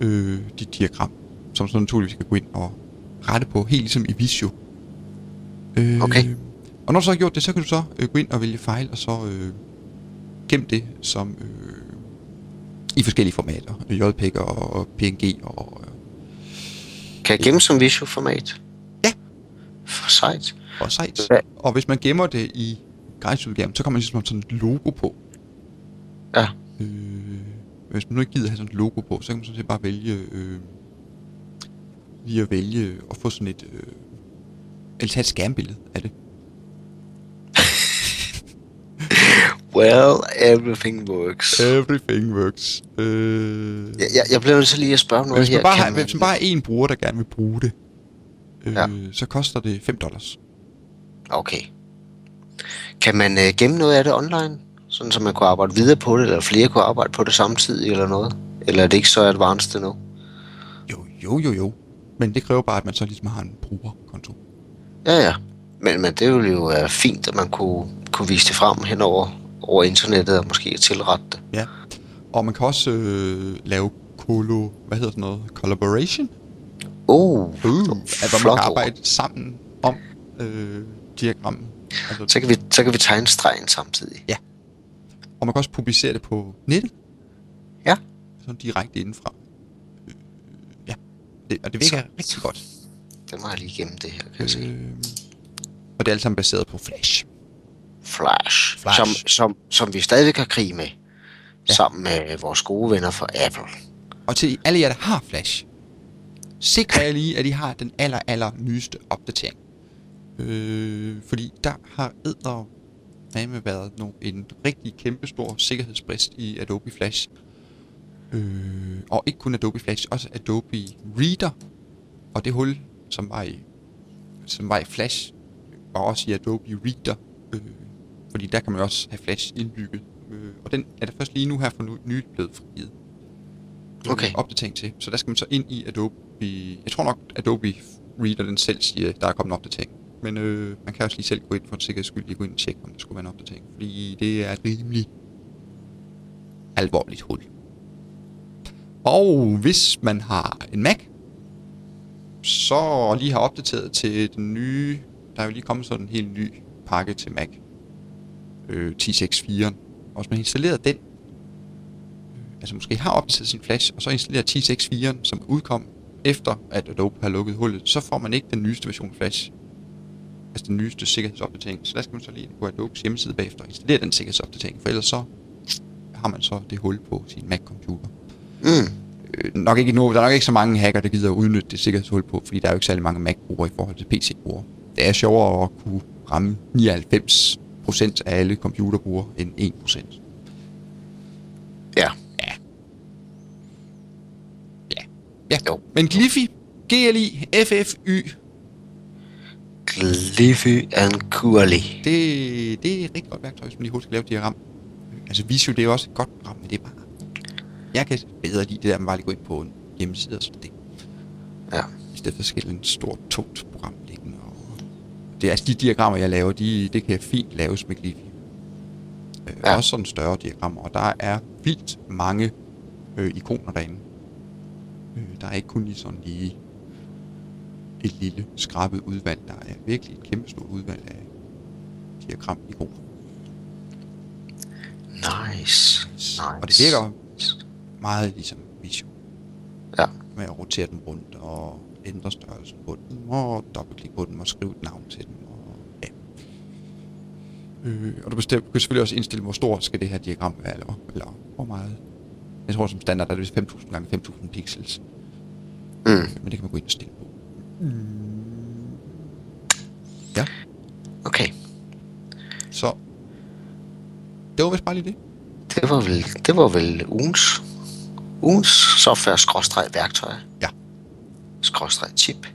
øh, 0.00 0.38
dit 0.58 0.78
diagram, 0.78 1.10
som 1.54 1.68
så 1.68 1.78
naturligvis 1.78 2.12
skal 2.12 2.26
gå 2.26 2.36
ind 2.36 2.46
og 2.52 2.72
rette 3.28 3.46
på, 3.46 3.62
helt 3.62 3.82
ligesom 3.82 4.04
i 4.08 4.14
Visio. 4.18 4.50
Øh, 5.76 6.00
okay. 6.00 6.24
Og 6.86 6.92
når 6.92 7.00
du 7.00 7.04
så 7.04 7.10
har 7.10 7.16
gjort 7.16 7.34
det, 7.34 7.42
så 7.42 7.52
kan 7.52 7.62
du 7.62 7.68
så 7.68 7.82
øh, 7.98 8.08
gå 8.08 8.18
ind 8.18 8.30
og 8.30 8.40
vælge 8.40 8.58
file, 8.58 8.88
og 8.90 8.98
så 8.98 9.10
øh, 9.10 9.52
gemme 10.48 10.66
det 10.70 10.84
som 11.02 11.36
øh, 11.40 11.46
i 12.96 13.02
forskellige 13.02 13.34
formater. 13.34 13.74
JPEG 13.90 14.40
og 14.40 14.88
PNG 14.98 15.40
og... 15.42 15.80
Øh, 15.80 15.92
kan 17.24 17.32
jeg 17.32 17.44
gemme 17.44 17.60
som 17.60 17.80
Visio-format? 17.80 18.60
Ja. 19.04 19.12
For 19.84 20.10
sejt 20.10 20.56
og 20.80 20.92
sejt. 20.92 21.20
Ja. 21.30 21.38
Og 21.56 21.72
hvis 21.72 21.88
man 21.88 21.98
gemmer 21.98 22.26
det 22.26 22.50
i 22.54 22.78
gratisudgaven, 23.20 23.74
så 23.74 23.82
kan 23.82 23.92
man 23.92 24.00
ligesom 24.00 24.24
sådan 24.24 24.38
et 24.38 24.52
logo 24.52 24.90
på. 24.90 25.14
Ja. 26.36 26.46
Øh, 26.80 26.86
hvis 27.90 28.10
man 28.10 28.14
nu 28.14 28.20
ikke 28.20 28.32
gider 28.32 28.48
have 28.48 28.56
sådan 28.56 28.68
et 28.68 28.74
logo 28.74 29.00
på, 29.00 29.18
så 29.20 29.28
kan 29.28 29.36
man 29.36 29.44
sådan 29.44 29.56
set 29.56 29.68
bare 29.68 29.82
vælge 29.82 30.18
øh, 30.32 30.58
lige 32.26 32.42
at 32.42 32.50
vælge 32.50 32.96
at 33.10 33.16
få 33.16 33.30
sådan 33.30 33.48
et 33.48 33.66
øh, 33.72 33.80
eller 35.00 35.12
tage 35.12 35.20
et 35.20 35.26
skærmbillede 35.26 35.76
af 35.94 36.02
det. 36.02 36.10
Well, 39.76 40.20
everything 40.36 41.10
works. 41.10 41.60
Everything 41.60 42.34
works. 42.34 42.82
Øh... 42.98 43.88
Jeg, 43.98 44.06
jeg, 44.14 44.22
jeg 44.30 44.40
bliver 44.40 44.56
nødt 44.56 44.68
til 44.68 44.78
lige 44.78 44.92
at 44.92 44.98
spørge 44.98 45.26
noget 45.26 45.40
hvis 45.40 45.48
her. 45.48 45.62
Bare 45.62 45.76
har, 45.76 45.90
man... 45.90 46.02
Hvis 46.02 46.14
man 46.14 46.20
bare 46.20 46.34
er 46.34 46.40
en 46.40 46.62
bruger, 46.62 46.86
der 46.86 46.94
gerne 46.94 47.16
vil 47.16 47.24
bruge 47.24 47.60
det, 47.60 47.72
øh, 48.66 48.74
ja. 48.74 48.86
så 49.12 49.26
koster 49.26 49.60
det 49.60 49.80
5 49.82 49.96
dollars. 49.96 50.38
Okay. 51.30 51.60
Kan 53.00 53.16
man 53.16 53.38
øh, 53.38 53.54
gemme 53.56 53.78
noget 53.78 53.94
af 53.94 54.04
det 54.04 54.14
online? 54.14 54.58
Sådan, 54.88 55.12
så 55.12 55.22
man 55.22 55.34
kunne 55.34 55.48
arbejde 55.48 55.74
videre 55.74 55.96
på 55.96 56.16
det, 56.16 56.24
eller 56.24 56.40
flere 56.40 56.68
kunne 56.68 56.84
arbejde 56.84 57.12
på 57.12 57.24
det 57.24 57.34
samtidig, 57.34 57.90
eller 57.90 58.08
noget? 58.08 58.36
Eller 58.60 58.82
er 58.82 58.86
det 58.86 58.96
ikke 58.96 59.08
så 59.08 59.22
advanced 59.22 59.76
endnu? 59.76 59.96
Jo, 60.92 60.98
jo, 61.24 61.38
jo, 61.38 61.52
jo. 61.52 61.72
Men 62.20 62.34
det 62.34 62.44
kræver 62.44 62.62
bare, 62.62 62.76
at 62.76 62.84
man 62.84 62.94
så 62.94 63.04
ligesom 63.04 63.26
har 63.26 63.42
en 63.42 63.52
brugerkonto. 63.62 64.36
Ja, 65.06 65.18
ja. 65.24 65.34
Men, 65.80 66.00
men 66.00 66.14
det 66.14 66.34
ville 66.34 66.50
jo 66.50 66.64
være 66.64 66.88
fint, 66.88 67.28
at 67.28 67.34
man 67.34 67.48
kunne, 67.48 67.86
kunne 68.12 68.28
vise 68.28 68.46
det 68.46 68.56
frem 68.56 68.84
hen 68.84 69.02
over, 69.02 69.45
over 69.68 69.84
internettet 69.84 70.38
og 70.38 70.46
måske 70.46 70.78
tilrette 70.78 71.24
det. 71.32 71.40
Ja. 71.52 71.66
Og 72.32 72.44
man 72.44 72.54
kan 72.54 72.66
også 72.66 72.90
øh, 72.90 73.56
lave 73.64 73.90
kolo, 74.18 74.68
hvad 74.88 74.98
hedder 74.98 75.10
sådan 75.10 75.20
noget, 75.20 75.40
collaboration? 75.54 76.28
Oh, 77.08 77.38
Uh, 77.48 77.48
at 78.22 78.30
hvor 78.30 78.48
man 78.48 78.56
kan 78.56 78.64
arbejde 78.64 78.96
sammen 79.02 79.56
om 79.82 79.94
øh, 80.40 80.84
diagrammet. 81.20 81.66
Altså, 82.10 82.24
Så 82.28 82.40
kan, 82.40 82.48
vi, 82.48 82.56
så 82.70 82.84
kan 82.84 82.92
vi 82.92 82.98
tegne 82.98 83.26
stregen 83.26 83.68
samtidig. 83.68 84.24
Ja. 84.28 84.36
Og 85.40 85.46
man 85.46 85.52
kan 85.52 85.58
også 85.58 85.70
publicere 85.70 86.12
det 86.12 86.22
på 86.22 86.54
nettet. 86.66 86.90
Ja. 87.86 87.96
Sådan 88.40 88.54
direkte 88.56 88.98
indenfra. 89.00 89.34
Øh, 90.08 90.14
ja. 90.88 90.94
Det, 91.50 91.58
og 91.64 91.72
det 91.72 91.80
virker 91.80 91.98
Så- 91.98 92.04
rigtig 92.18 92.42
godt. 92.42 92.62
Det 93.30 93.40
må 93.40 93.48
jeg 93.48 93.58
lige 93.58 93.72
gemme 93.76 93.94
det 94.02 94.10
her, 94.10 94.20
kan 94.22 94.40
jeg 94.40 94.50
se. 94.50 94.58
Øh, 94.58 94.90
og 95.98 96.06
det 96.06 96.08
er 96.08 96.12
alt 96.14 96.22
sammen 96.22 96.36
baseret 96.36 96.66
på 96.66 96.78
Flash. 96.78 97.24
Flash, 98.02 98.65
Som, 98.92 99.06
som, 99.26 99.56
som 99.70 99.94
vi 99.94 100.00
stadig 100.00 100.34
kan 100.34 100.46
krige 100.46 100.74
med. 100.74 100.88
Ja. 101.68 101.74
Sammen 101.74 102.02
med 102.02 102.38
vores 102.38 102.62
gode 102.62 102.90
venner 102.90 103.10
fra 103.10 103.26
Apple. 103.46 103.62
Og 104.26 104.36
til 104.36 104.58
alle 104.64 104.80
jer, 104.80 104.88
der 104.88 104.96
har 104.98 105.24
Flash, 105.28 105.66
sikrer 106.60 107.02
jeg 107.02 107.12
lige, 107.12 107.38
at 107.38 107.46
I 107.46 107.50
har 107.50 107.72
den 107.72 107.92
aller, 107.98 108.20
aller 108.26 108.50
nyeste 108.58 108.98
opdatering. 109.10 109.58
Øh, 110.38 111.16
fordi 111.28 111.52
der 111.64 111.72
har 111.84 112.12
æder 112.26 112.68
med 113.34 113.60
været 113.60 113.98
no, 113.98 114.10
en 114.22 114.46
rigtig 114.64 114.94
kæmpestor 114.96 115.54
sikkerhedsbrist 115.58 116.32
i 116.36 116.58
Adobe 116.58 116.90
Flash. 116.90 117.28
Øh, 118.32 119.00
og 119.10 119.22
ikke 119.26 119.38
kun 119.38 119.54
Adobe 119.54 119.78
Flash, 119.78 120.06
også 120.10 120.28
Adobe 120.34 120.84
Reader. 121.18 121.50
Og 122.34 122.44
det 122.44 122.52
hul, 122.52 122.78
som 123.10 123.30
var 123.30 123.42
i, 123.42 123.58
som 124.46 124.68
var 124.68 124.78
i 124.78 124.84
Flash, 124.84 125.32
var 125.92 126.00
også 126.00 126.30
i 126.30 126.32
Adobe 126.32 126.78
Reader. 126.84 127.14
Fordi 128.36 128.46
der 128.46 128.60
kan 128.60 128.72
man 128.72 128.82
også 128.82 129.08
have 129.10 129.18
Flash 129.18 129.52
indbygget. 129.56 130.02
Øh, 130.32 130.52
og 130.64 130.72
den 130.72 130.84
er 131.02 131.06
der 131.06 131.12
først 131.18 131.34
lige 131.34 131.48
nu 131.48 131.58
her 131.58 131.70
for 131.70 131.82
nu, 131.82 131.98
blevet 132.04 132.50
frigivet 132.52 132.90
Okay. 134.08 134.26
opdatering 134.34 134.74
til. 134.74 134.92
Så 134.98 135.10
der 135.10 135.16
skal 135.16 135.30
man 135.30 135.36
så 135.36 135.46
ind 135.50 135.64
i 135.72 135.84
Adobe. 135.86 136.14
Jeg 136.84 136.92
tror 136.92 137.04
nok, 137.04 137.18
Adobe 137.36 137.74
Reader 138.20 138.42
den 138.42 138.56
selv 138.56 138.80
siger, 138.80 139.08
at 139.08 139.20
der 139.20 139.26
er 139.26 139.32
kommet 139.32 139.52
en 139.52 139.56
opdatering. 139.56 139.90
Men 140.22 140.36
øh, 140.36 140.76
man 140.84 140.94
kan 140.94 141.04
også 141.04 141.16
lige 141.16 141.26
selv 141.26 141.40
gå 141.48 141.54
ind 141.54 141.66
for 141.68 141.74
en 141.74 141.80
sikkerheds 141.80 142.06
skyld, 142.06 142.24
lige 142.24 142.34
gå 142.34 142.44
ind 142.44 142.52
og 142.52 142.58
tjekke, 142.58 142.80
om 142.84 142.90
der 142.90 142.98
skulle 142.98 143.16
være 143.16 143.20
en 143.20 143.26
opdatering. 143.26 143.64
Fordi 143.74 144.16
det 144.20 144.44
er 144.44 144.52
et 144.52 144.60
rimelig 144.64 145.06
alvorligt 146.76 147.20
hul. 147.20 147.40
Og 149.04 149.56
hvis 149.56 150.02
man 150.02 150.20
har 150.20 150.58
en 150.72 150.82
Mac, 150.82 150.98
så 152.42 153.16
lige 153.20 153.32
har 153.32 153.38
opdateret 153.38 153.92
til 153.92 154.34
den 154.36 154.54
nye, 154.54 154.98
der 155.36 155.42
er 155.42 155.46
jo 155.46 155.52
lige 155.52 155.62
kommet 155.62 155.86
sådan 155.86 156.06
en 156.06 156.08
helt 156.08 156.32
ny 156.32 156.52
pakke 156.86 157.14
til 157.14 157.32
Mac. 157.32 157.48
Øh, 158.68 158.92
10.6.4'eren. 159.02 159.74
Og 160.14 160.22
hvis 160.22 160.30
man 160.30 160.38
installerer 160.38 160.76
den, 160.76 160.96
altså 162.60 162.74
måske 162.74 162.96
har 162.96 163.10
opdateret 163.10 163.48
sin 163.48 163.60
flash, 163.60 163.92
og 163.96 164.02
så 164.02 164.10
installerer 164.10 164.44
10.6.4'eren, 164.50 165.16
som 165.22 165.42
udkom 165.46 165.86
efter, 166.24 166.60
at 166.70 166.88
Adobe 166.88 167.16
har 167.22 167.28
lukket 167.28 167.54
hullet, 167.54 167.82
så 167.84 168.00
får 168.00 168.18
man 168.18 168.34
ikke 168.34 168.46
den 168.50 168.62
nyeste 168.62 168.86
version 168.86 169.10
Flash. 169.14 169.50
Altså 170.50 170.66
den 170.66 170.76
nyeste 170.76 171.06
sikkerhedsopdatering. 171.06 171.80
Så 171.82 171.92
der 171.96 172.02
skal 172.02 172.12
man 172.12 172.22
så 172.22 172.30
lige 172.30 172.48
på 172.60 172.66
Adobes 172.66 173.00
hjemmeside 173.00 173.34
bagefter 173.34 173.60
og 173.60 173.68
installere 173.68 174.00
den 174.00 174.12
sikkerhedsopdatering, 174.12 174.82
for 174.82 174.88
ellers 174.88 175.06
så 175.06 175.22
har 176.14 176.28
man 176.28 176.42
så 176.42 176.60
det 176.70 176.78
hul 176.78 176.98
på 177.10 177.24
sin 177.26 177.44
Mac-computer. 177.48 178.08
Mm. 178.62 178.68
Øh, 179.34 179.54
nok 179.54 179.78
ikke 179.78 179.92
nu, 179.92 180.12
der 180.12 180.20
er 180.20 180.22
nok 180.22 180.32
ikke 180.32 180.44
så 180.44 180.52
mange 180.52 180.78
hacker, 180.78 181.00
der 181.00 181.08
gider 181.08 181.30
at 181.30 181.34
udnytte 181.34 181.68
det 181.70 181.78
sikkerhedshul 181.78 182.22
på, 182.22 182.42
fordi 182.44 182.58
der 182.58 182.68
er 182.68 182.72
jo 182.72 182.76
ikke 182.76 182.86
særlig 182.86 183.02
mange 183.02 183.20
Mac-brugere 183.20 183.68
i 183.68 183.72
forhold 183.76 183.96
til 183.96 184.04
PC-brugere. 184.04 184.64
Det 184.96 185.08
er 185.08 185.12
sjovere 185.12 185.64
at 185.64 185.70
kunne 185.84 186.00
ramme 186.30 186.56
99% 186.78 187.65
af 188.26 188.38
alle 188.38 188.54
computerbrugere 188.54 189.26
end 189.36 189.52
1%. 189.60 190.20
Ja. 191.96 192.10
Ja. 192.40 192.52
Ja. 194.96 195.02
Ja. 195.50 195.58
Jo. 195.68 195.80
Men 195.94 196.06
Gliffy, 196.06 196.46
G-L-I-F-F-Y, 196.92 198.30
Gliffy 199.86 200.88
and 200.92 201.30
Curly. 201.30 201.80
det, 202.04 202.82
det 202.82 203.00
er 203.00 203.04
et 203.04 203.10
rigtig 203.14 203.30
godt 203.30 203.42
værktøj, 203.42 203.68
man 203.68 203.76
lige 203.80 203.90
hurtigt 203.90 204.08
skal 204.08 204.12
lave 204.14 204.24
diagram. 204.28 204.56
Altså 205.26 205.44
Visio, 205.44 205.72
det 205.72 205.84
er 205.84 205.88
også 205.88 206.10
et 206.10 206.16
godt 206.16 206.28
program, 206.38 206.56
men 206.60 206.70
det 206.70 206.78
er 206.78 206.82
bare... 206.82 206.92
Jeg 207.94 208.06
kan 208.06 208.18
bedre 208.42 208.64
lide 208.64 208.74
det 208.74 208.82
der, 208.82 208.98
man 208.98 209.06
bare 209.06 209.16
lige 209.16 209.26
gå 209.26 209.32
ind 209.32 209.40
på 209.44 209.60
en 209.60 209.72
hjemmeside 209.98 210.36
og 210.36 210.42
sådan 210.42 210.62
det. 210.62 210.70
Ja. 211.72 211.80
I 212.14 212.18
stedet 212.18 212.34
for 212.34 212.40
at 212.40 212.46
skille 212.46 212.70
en 212.70 212.84
stort, 212.84 213.18
tungt 213.30 213.66
program 213.72 213.94
det 215.40 215.46
er 215.46 215.50
altså 215.50 215.64
de 215.66 215.74
diagrammer, 215.74 216.18
jeg 216.18 216.30
laver, 216.30 216.52
de, 216.52 216.88
det 216.92 217.04
kan 217.04 217.20
fint 217.20 217.52
laves 217.52 217.88
med 217.88 217.96
Gliffy. 217.96 218.18
Øh, 219.46 219.56
Ja. 219.64 219.76
Også 219.76 219.90
sådan 219.90 220.04
større 220.06 220.36
diagrammer, 220.42 220.80
og 220.82 220.94
der 220.94 221.12
er 221.18 221.38
vildt 221.62 221.98
mange 222.10 222.50
øh, 223.16 223.32
ikoner 223.36 223.72
derinde. 223.72 223.96
Øh, 225.16 225.22
der 225.40 225.46
er 225.46 225.52
ikke 225.52 225.68
kun 225.68 225.84
lige 225.84 225.94
sådan 225.94 226.18
lige 226.24 226.56
et 228.04 228.14
lille 228.20 228.46
skrabet 228.56 229.00
udvalg. 229.00 229.40
Der 229.48 229.54
er 229.54 229.74
virkelig 229.86 230.16
et 230.18 230.22
kæmpe 230.22 230.50
stort 230.50 230.66
udvalg 230.70 231.02
af 231.06 231.26
diagram-ikoner. 232.28 232.96
Nice. 235.12 236.08
nice. 236.14 236.42
Og 236.62 236.68
det 236.68 236.80
virker 236.84 237.10
meget 238.00 238.32
ligesom 238.34 238.58
Visio. 238.82 239.06
Ja. 239.98 240.06
Med 240.36 240.44
at 240.44 240.58
rotere 240.58 240.86
den 240.86 240.98
rundt 241.06 241.34
og 241.34 241.80
ændre 242.06 242.30
størrelsen 242.30 242.78
på 242.86 242.96
den, 243.08 243.18
og 243.28 243.64
dobbeltklik 243.74 244.14
på 244.14 244.24
den 244.24 244.40
og 244.40 244.46
skrive 244.46 244.70
et 244.70 244.82
navn 244.82 245.02
til 245.10 245.24
den. 245.26 245.34
Og, 245.48 245.76
ja. 246.02 246.08
øh, 247.90 248.12
og 248.24 248.30
du 248.30 248.36
bestemmer, 248.36 248.70
kan 248.70 248.80
selvfølgelig 248.80 249.02
også 249.02 249.14
indstille, 249.16 249.42
hvor 249.42 249.52
stort 249.52 249.84
skal 249.84 250.00
det 250.00 250.08
her 250.08 250.18
diagram 250.18 250.54
være, 250.62 250.72
eller, 250.74 250.98
eller 251.12 251.36
hvor 251.54 251.64
meget. 251.64 251.96
Jeg 252.66 252.74
tror 252.74 252.86
som 252.86 253.00
standard 253.00 253.30
er 253.30 253.34
det 253.34 253.40
vist 253.40 253.56
5.000 253.58 253.90
gange 253.90 254.08
5.000 254.28 254.48
pixels. 254.48 255.02
Mm. 256.06 256.12
Men 256.12 256.44
det 256.44 256.52
kan 256.52 256.60
man 256.62 256.70
gå 256.70 256.76
ind 256.76 256.84
og 256.84 256.90
stille 256.90 257.12
på. 257.18 257.26
Ja, 260.36 260.46
Okay. 261.24 261.48
så 262.70 262.92
det 264.56 264.64
var 264.64 264.70
vist 264.70 264.84
bare 264.84 264.94
lige 264.94 265.04
det. 265.04 265.14
Det 265.74 265.90
var 265.90 266.00
vel, 266.00 266.24
det 266.46 266.56
var 266.56 266.68
vel 266.68 267.06
ugens, 267.08 267.62
ugens 268.42 268.68
software-værktøj. 268.98 270.32
Ja. 270.62 270.68
Chip. 272.16 272.46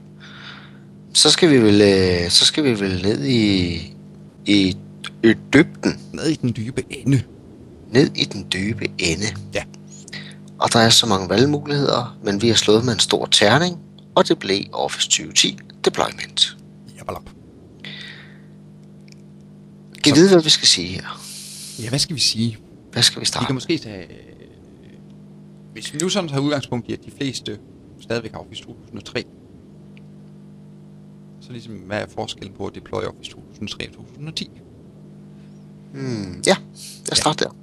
Så 1.14 1.30
skal 1.30 1.50
vi 1.50 1.58
vel, 1.62 1.80
øh, 1.80 2.30
så 2.30 2.44
skal 2.44 2.64
vi 2.64 2.80
vel 2.80 3.02
ned 3.02 3.24
i, 3.24 3.74
i, 4.46 4.76
i 5.24 5.34
dybden. 5.54 6.00
Ned 6.12 6.24
i 6.26 6.34
den 6.34 6.52
dybe 6.56 6.82
ende. 6.90 7.22
Ned 7.90 8.10
i 8.16 8.24
den 8.24 8.46
dybe 8.52 8.84
ende. 8.98 9.26
Ja. 9.54 9.62
Og 10.58 10.72
der 10.72 10.78
er 10.78 10.90
så 10.90 11.06
mange 11.06 11.28
valgmuligheder, 11.28 12.18
men 12.24 12.42
vi 12.42 12.48
har 12.48 12.54
slået 12.54 12.84
med 12.84 12.92
en 12.92 12.98
stor 12.98 13.26
terning, 13.26 13.78
og 14.14 14.28
det 14.28 14.38
blev 14.38 14.64
Office 14.72 15.08
2010 15.08 15.58
Deployment. 15.84 16.56
I 20.06 20.08
Så- 20.08 20.14
vide, 20.14 20.28
hvad 20.34 20.42
vi 20.42 20.50
skal 20.50 20.68
sige 20.68 20.88
her? 20.88 21.20
Ja, 21.82 21.88
hvad 21.88 21.98
skal 21.98 22.16
vi 22.16 22.20
sige? 22.20 22.58
Hvad 22.92 23.02
skal 23.02 23.16
vi 23.16 23.20
Vi 23.20 23.26
starte? 23.26 23.46
kan 23.46 23.54
måske 23.54 23.78
tage... 23.78 24.02
øh, 24.02 24.08
Hvis 25.72 25.94
vi 25.94 25.98
nu 26.02 26.08
sådan 26.08 26.28
tager 26.28 26.40
udgangspunkt 26.40 26.88
i, 26.88 26.92
at 26.92 27.04
de 27.04 27.10
fleste 27.16 27.58
stadigvæk 28.02 28.36
Office 28.40 28.62
2003, 28.62 29.24
så 31.40 31.52
ligesom, 31.52 31.74
hvad 31.74 32.02
er 32.02 32.06
forskellen 32.06 32.54
på 32.54 32.66
at 32.66 32.74
deploye 32.74 33.08
Office 33.08 33.30
2003 33.30 33.88
og 33.88 33.92
2010? 33.94 34.50
Hmm, 35.92 36.42
ja, 36.46 36.56
jeg 37.10 37.16
starter 37.16 37.46
der. 37.46 37.54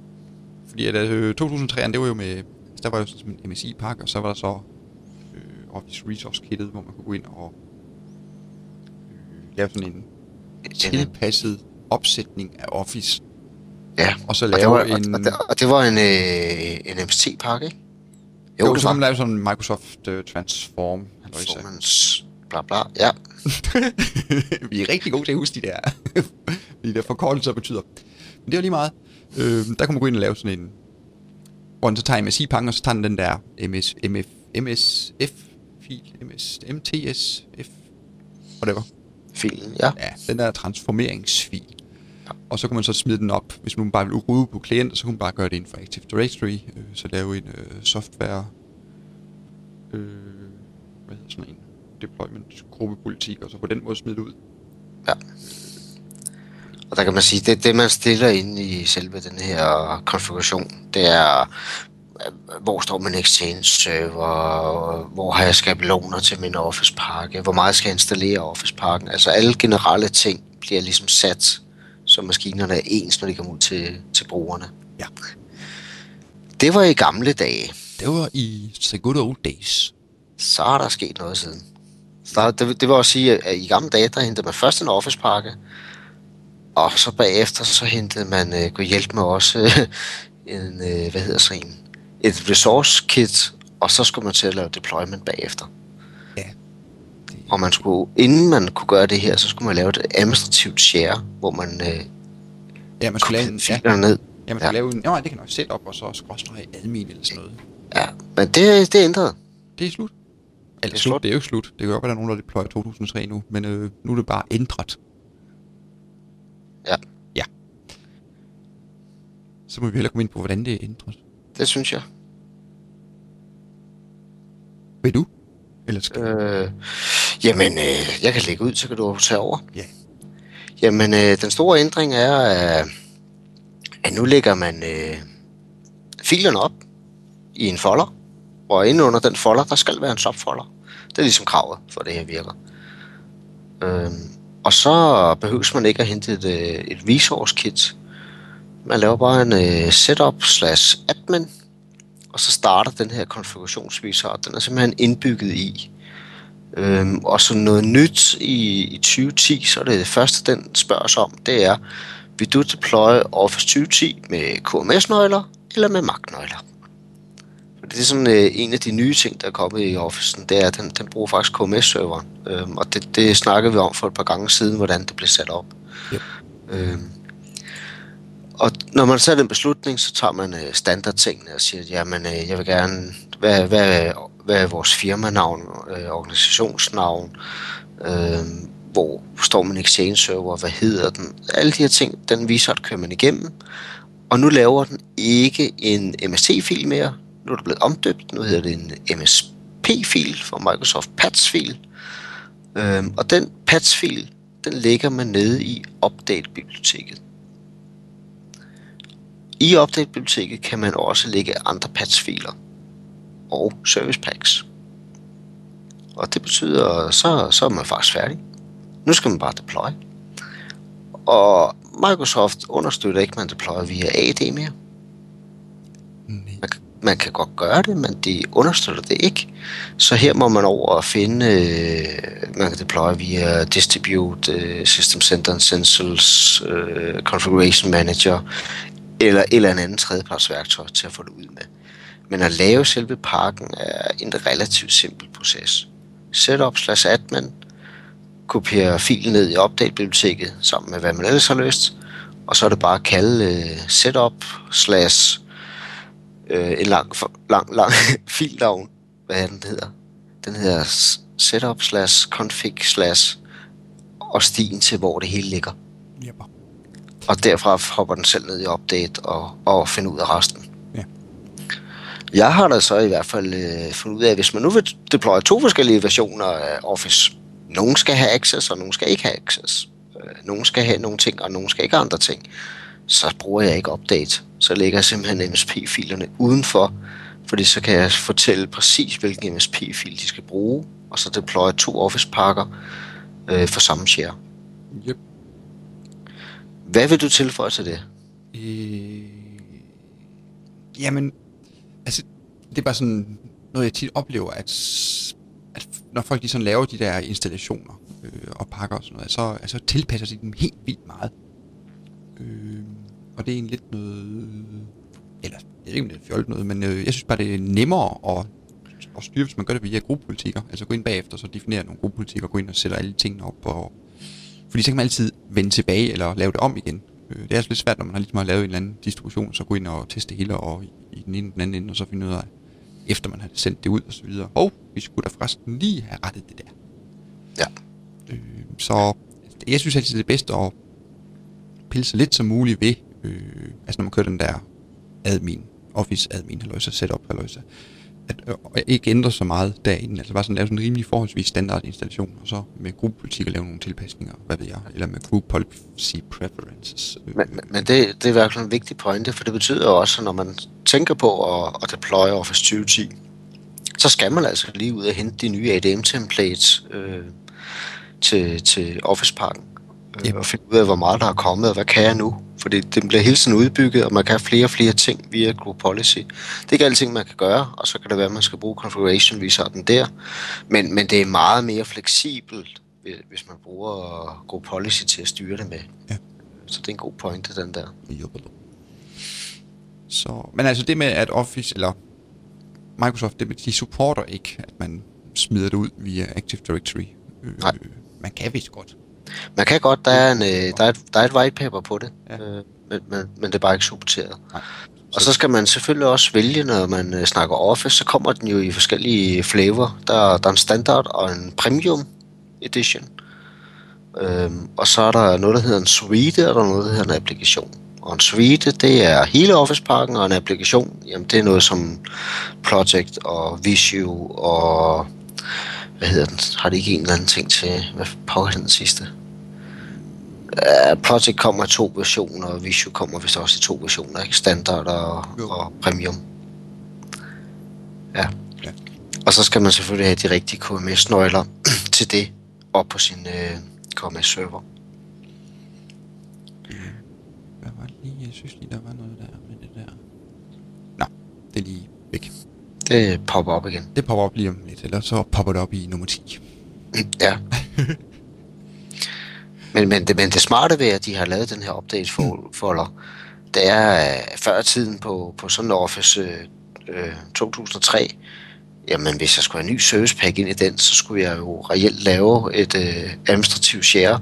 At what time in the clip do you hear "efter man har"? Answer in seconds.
333.06-333.48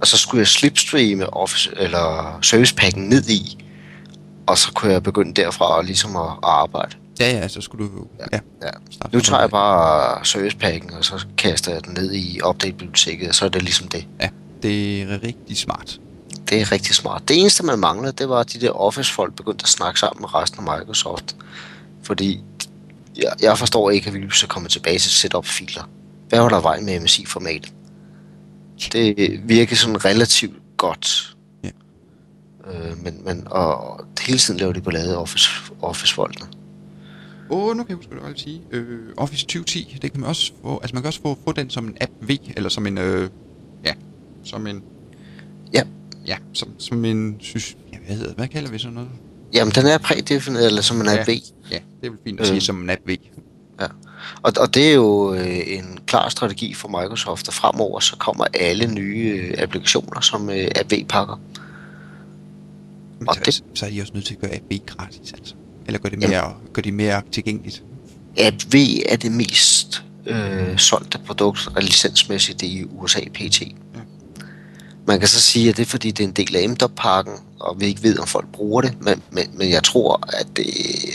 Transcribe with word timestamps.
og 0.00 0.06
så 0.06 0.16
skulle 0.16 0.38
jeg 0.40 0.46
slipstreame 0.48 1.32
Office, 1.32 1.70
eller 1.76 2.38
service 2.42 2.74
packen 2.74 3.08
ned 3.08 3.28
i, 3.28 3.64
og 4.46 4.58
så 4.58 4.72
kunne 4.72 4.92
jeg 4.92 5.02
begynde 5.02 5.42
derfra 5.42 5.82
ligesom 5.82 6.16
at, 6.16 6.22
at 6.22 6.38
arbejde. 6.42 6.96
Ja, 7.20 7.30
ja, 7.30 7.48
så 7.48 7.60
skulle 7.60 7.88
du 7.88 7.92
jo... 7.96 8.06
Ja, 8.32 8.38
Ja. 8.62 8.68
starte 8.90 9.16
Nu 9.16 9.20
tager 9.20 9.40
jeg 9.40 9.50
bare 9.50 10.24
servicepakken, 10.24 10.92
og 10.94 11.04
så 11.04 11.26
kaster 11.38 11.72
jeg 11.72 11.84
den 11.86 11.94
ned 11.94 12.12
i 12.12 12.40
update-biblioteket, 12.48 13.28
og 13.28 13.34
så 13.34 13.44
er 13.44 13.48
det 13.48 13.62
ligesom 13.62 13.88
det. 13.88 14.06
Ja, 14.20 14.28
det 14.62 15.02
er 15.02 15.22
rigtig 15.22 15.56
smart. 15.56 16.00
Det 16.50 16.60
er 16.60 16.72
rigtig 16.72 16.94
smart. 16.94 17.28
Det 17.28 17.40
eneste, 17.40 17.62
man 17.62 17.78
manglede, 17.78 18.12
det 18.12 18.28
var, 18.28 18.40
at 18.40 18.52
de 18.52 18.60
der 18.60 18.70
Office-folk 18.70 19.34
begyndte 19.34 19.62
at 19.62 19.68
snakke 19.68 20.00
sammen 20.00 20.20
med 20.20 20.34
resten 20.34 20.68
af 20.68 20.78
Microsoft. 20.78 21.36
Fordi 22.02 22.40
jeg, 23.16 23.32
jeg 23.40 23.58
forstår 23.58 23.90
ikke, 23.90 24.08
at 24.08 24.14
vi 24.14 24.30
så 24.30 24.46
komme 24.46 24.68
tilbage 24.68 24.98
til 24.98 25.10
setup-filer. 25.10 25.88
Hvad 26.28 26.40
var 26.40 26.48
der 26.48 26.60
vej 26.60 26.80
med 26.80 27.00
MSI-formatet? 27.00 27.72
Det 28.92 29.40
virker 29.48 29.76
sådan 29.76 30.04
relativt 30.04 30.56
godt. 30.76 31.36
Ja. 31.64 31.70
Øh, 32.66 33.04
men, 33.04 33.24
men 33.24 33.46
og 33.50 34.00
hele 34.20 34.38
tiden 34.38 34.60
laver 34.60 34.72
de 34.72 34.80
ballade 34.80 35.18
Office, 35.18 35.50
Office-folkene. 35.82 36.46
Åh, 37.50 37.64
oh, 37.64 37.76
nu 37.76 37.82
kan 37.82 37.88
jeg 37.88 37.96
huske, 37.96 38.10
hvad 38.10 38.22
jeg 38.22 38.30
vil 38.30 38.40
sige. 38.40 38.62
Øh, 38.70 38.98
Office 39.16 39.46
2010, 39.46 39.98
det 40.02 40.12
kan 40.12 40.20
man 40.20 40.28
også 40.28 40.52
få... 40.62 40.78
Altså, 40.82 40.94
man 40.94 41.02
kan 41.02 41.06
også 41.06 41.20
få, 41.22 41.38
få 41.44 41.52
den 41.52 41.70
som 41.70 41.86
en 41.88 41.96
app 42.00 42.12
V, 42.20 42.36
eller 42.56 42.68
som 42.70 42.86
en... 42.86 42.98
Øh, 42.98 43.30
som 44.44 44.66
en... 44.66 44.82
Ja. 45.74 45.82
Ja, 46.26 46.36
som, 46.52 46.68
som 46.78 47.04
en... 47.04 47.36
Synes, 47.40 47.76
ja, 47.92 47.98
hvad 48.06 48.16
hedder 48.16 48.34
Hvad 48.34 48.48
kalder 48.48 48.70
vi 48.70 48.78
sådan 48.78 48.94
noget? 48.94 49.10
Jamen, 49.52 49.72
den 49.74 49.86
er 49.86 49.98
prædefineret, 49.98 50.66
eller 50.66 50.82
som 50.82 51.00
en 51.00 51.06
Ja. 51.06 51.12
ja. 51.12 51.22
V. 51.22 51.28
Ja, 51.70 51.78
det 52.00 52.06
er 52.06 52.10
vel 52.10 52.18
fint 52.24 52.40
at 52.40 52.46
sige 52.46 52.56
Øh. 52.56 52.62
som 52.62 52.90
en 52.90 52.96
V. 53.06 53.16
Ja. 53.80 53.86
Og, 54.42 54.52
og 54.60 54.74
det 54.74 54.90
er 54.90 54.94
jo 54.94 55.34
øh, 55.34 55.60
en 55.66 55.98
klar 56.06 56.28
strategi 56.28 56.74
for 56.74 56.88
Microsoft, 56.88 57.48
at 57.48 57.54
fremover 57.54 58.00
så 58.00 58.16
kommer 58.16 58.44
alle 58.54 58.86
nye 58.94 59.40
øh, 59.50 59.54
applikationer 59.62 60.20
som 60.20 60.50
øh, 60.50 60.68
AV-pakker. 60.74 61.40
Men 63.18 63.28
og 63.28 63.34
så, 63.34 63.40
det- 63.44 63.64
så, 63.74 63.86
er 63.86 63.90
de 63.90 64.00
også 64.00 64.12
nødt 64.14 64.24
til 64.26 64.34
at 64.34 64.40
gøre 64.40 64.58
V 64.70 64.78
gratis, 64.86 65.32
altså. 65.32 65.54
Eller 65.86 65.98
gør 65.98 66.08
det 66.08 66.18
mere, 66.18 66.54
gør 66.72 66.82
det 66.82 66.94
mere 66.94 67.22
tilgængeligt. 67.32 67.82
AV 68.36 68.74
er 69.08 69.16
det 69.16 69.32
mest 69.32 70.04
øh, 70.26 70.78
solgte 70.78 71.18
produkt 71.18 71.68
licensmæssigt 71.80 72.62
i 72.62 72.84
USA 72.84 73.20
PT. 73.34 73.62
Man 75.10 75.18
kan 75.18 75.28
så 75.28 75.40
sige, 75.40 75.68
at 75.68 75.76
det 75.76 75.82
er 75.82 75.86
fordi, 75.86 76.10
det 76.10 76.24
er 76.24 76.28
en 76.28 76.32
del 76.32 76.56
af 76.56 76.68
MDOP-pakken, 76.68 77.32
og 77.60 77.80
vi 77.80 77.86
ikke 77.86 78.02
ved, 78.02 78.18
om 78.18 78.26
folk 78.26 78.46
bruger 78.52 78.80
det, 78.80 78.94
men, 79.00 79.22
men, 79.30 79.44
men 79.54 79.70
jeg 79.70 79.84
tror, 79.84 80.22
at 80.40 80.46
det 80.56 80.66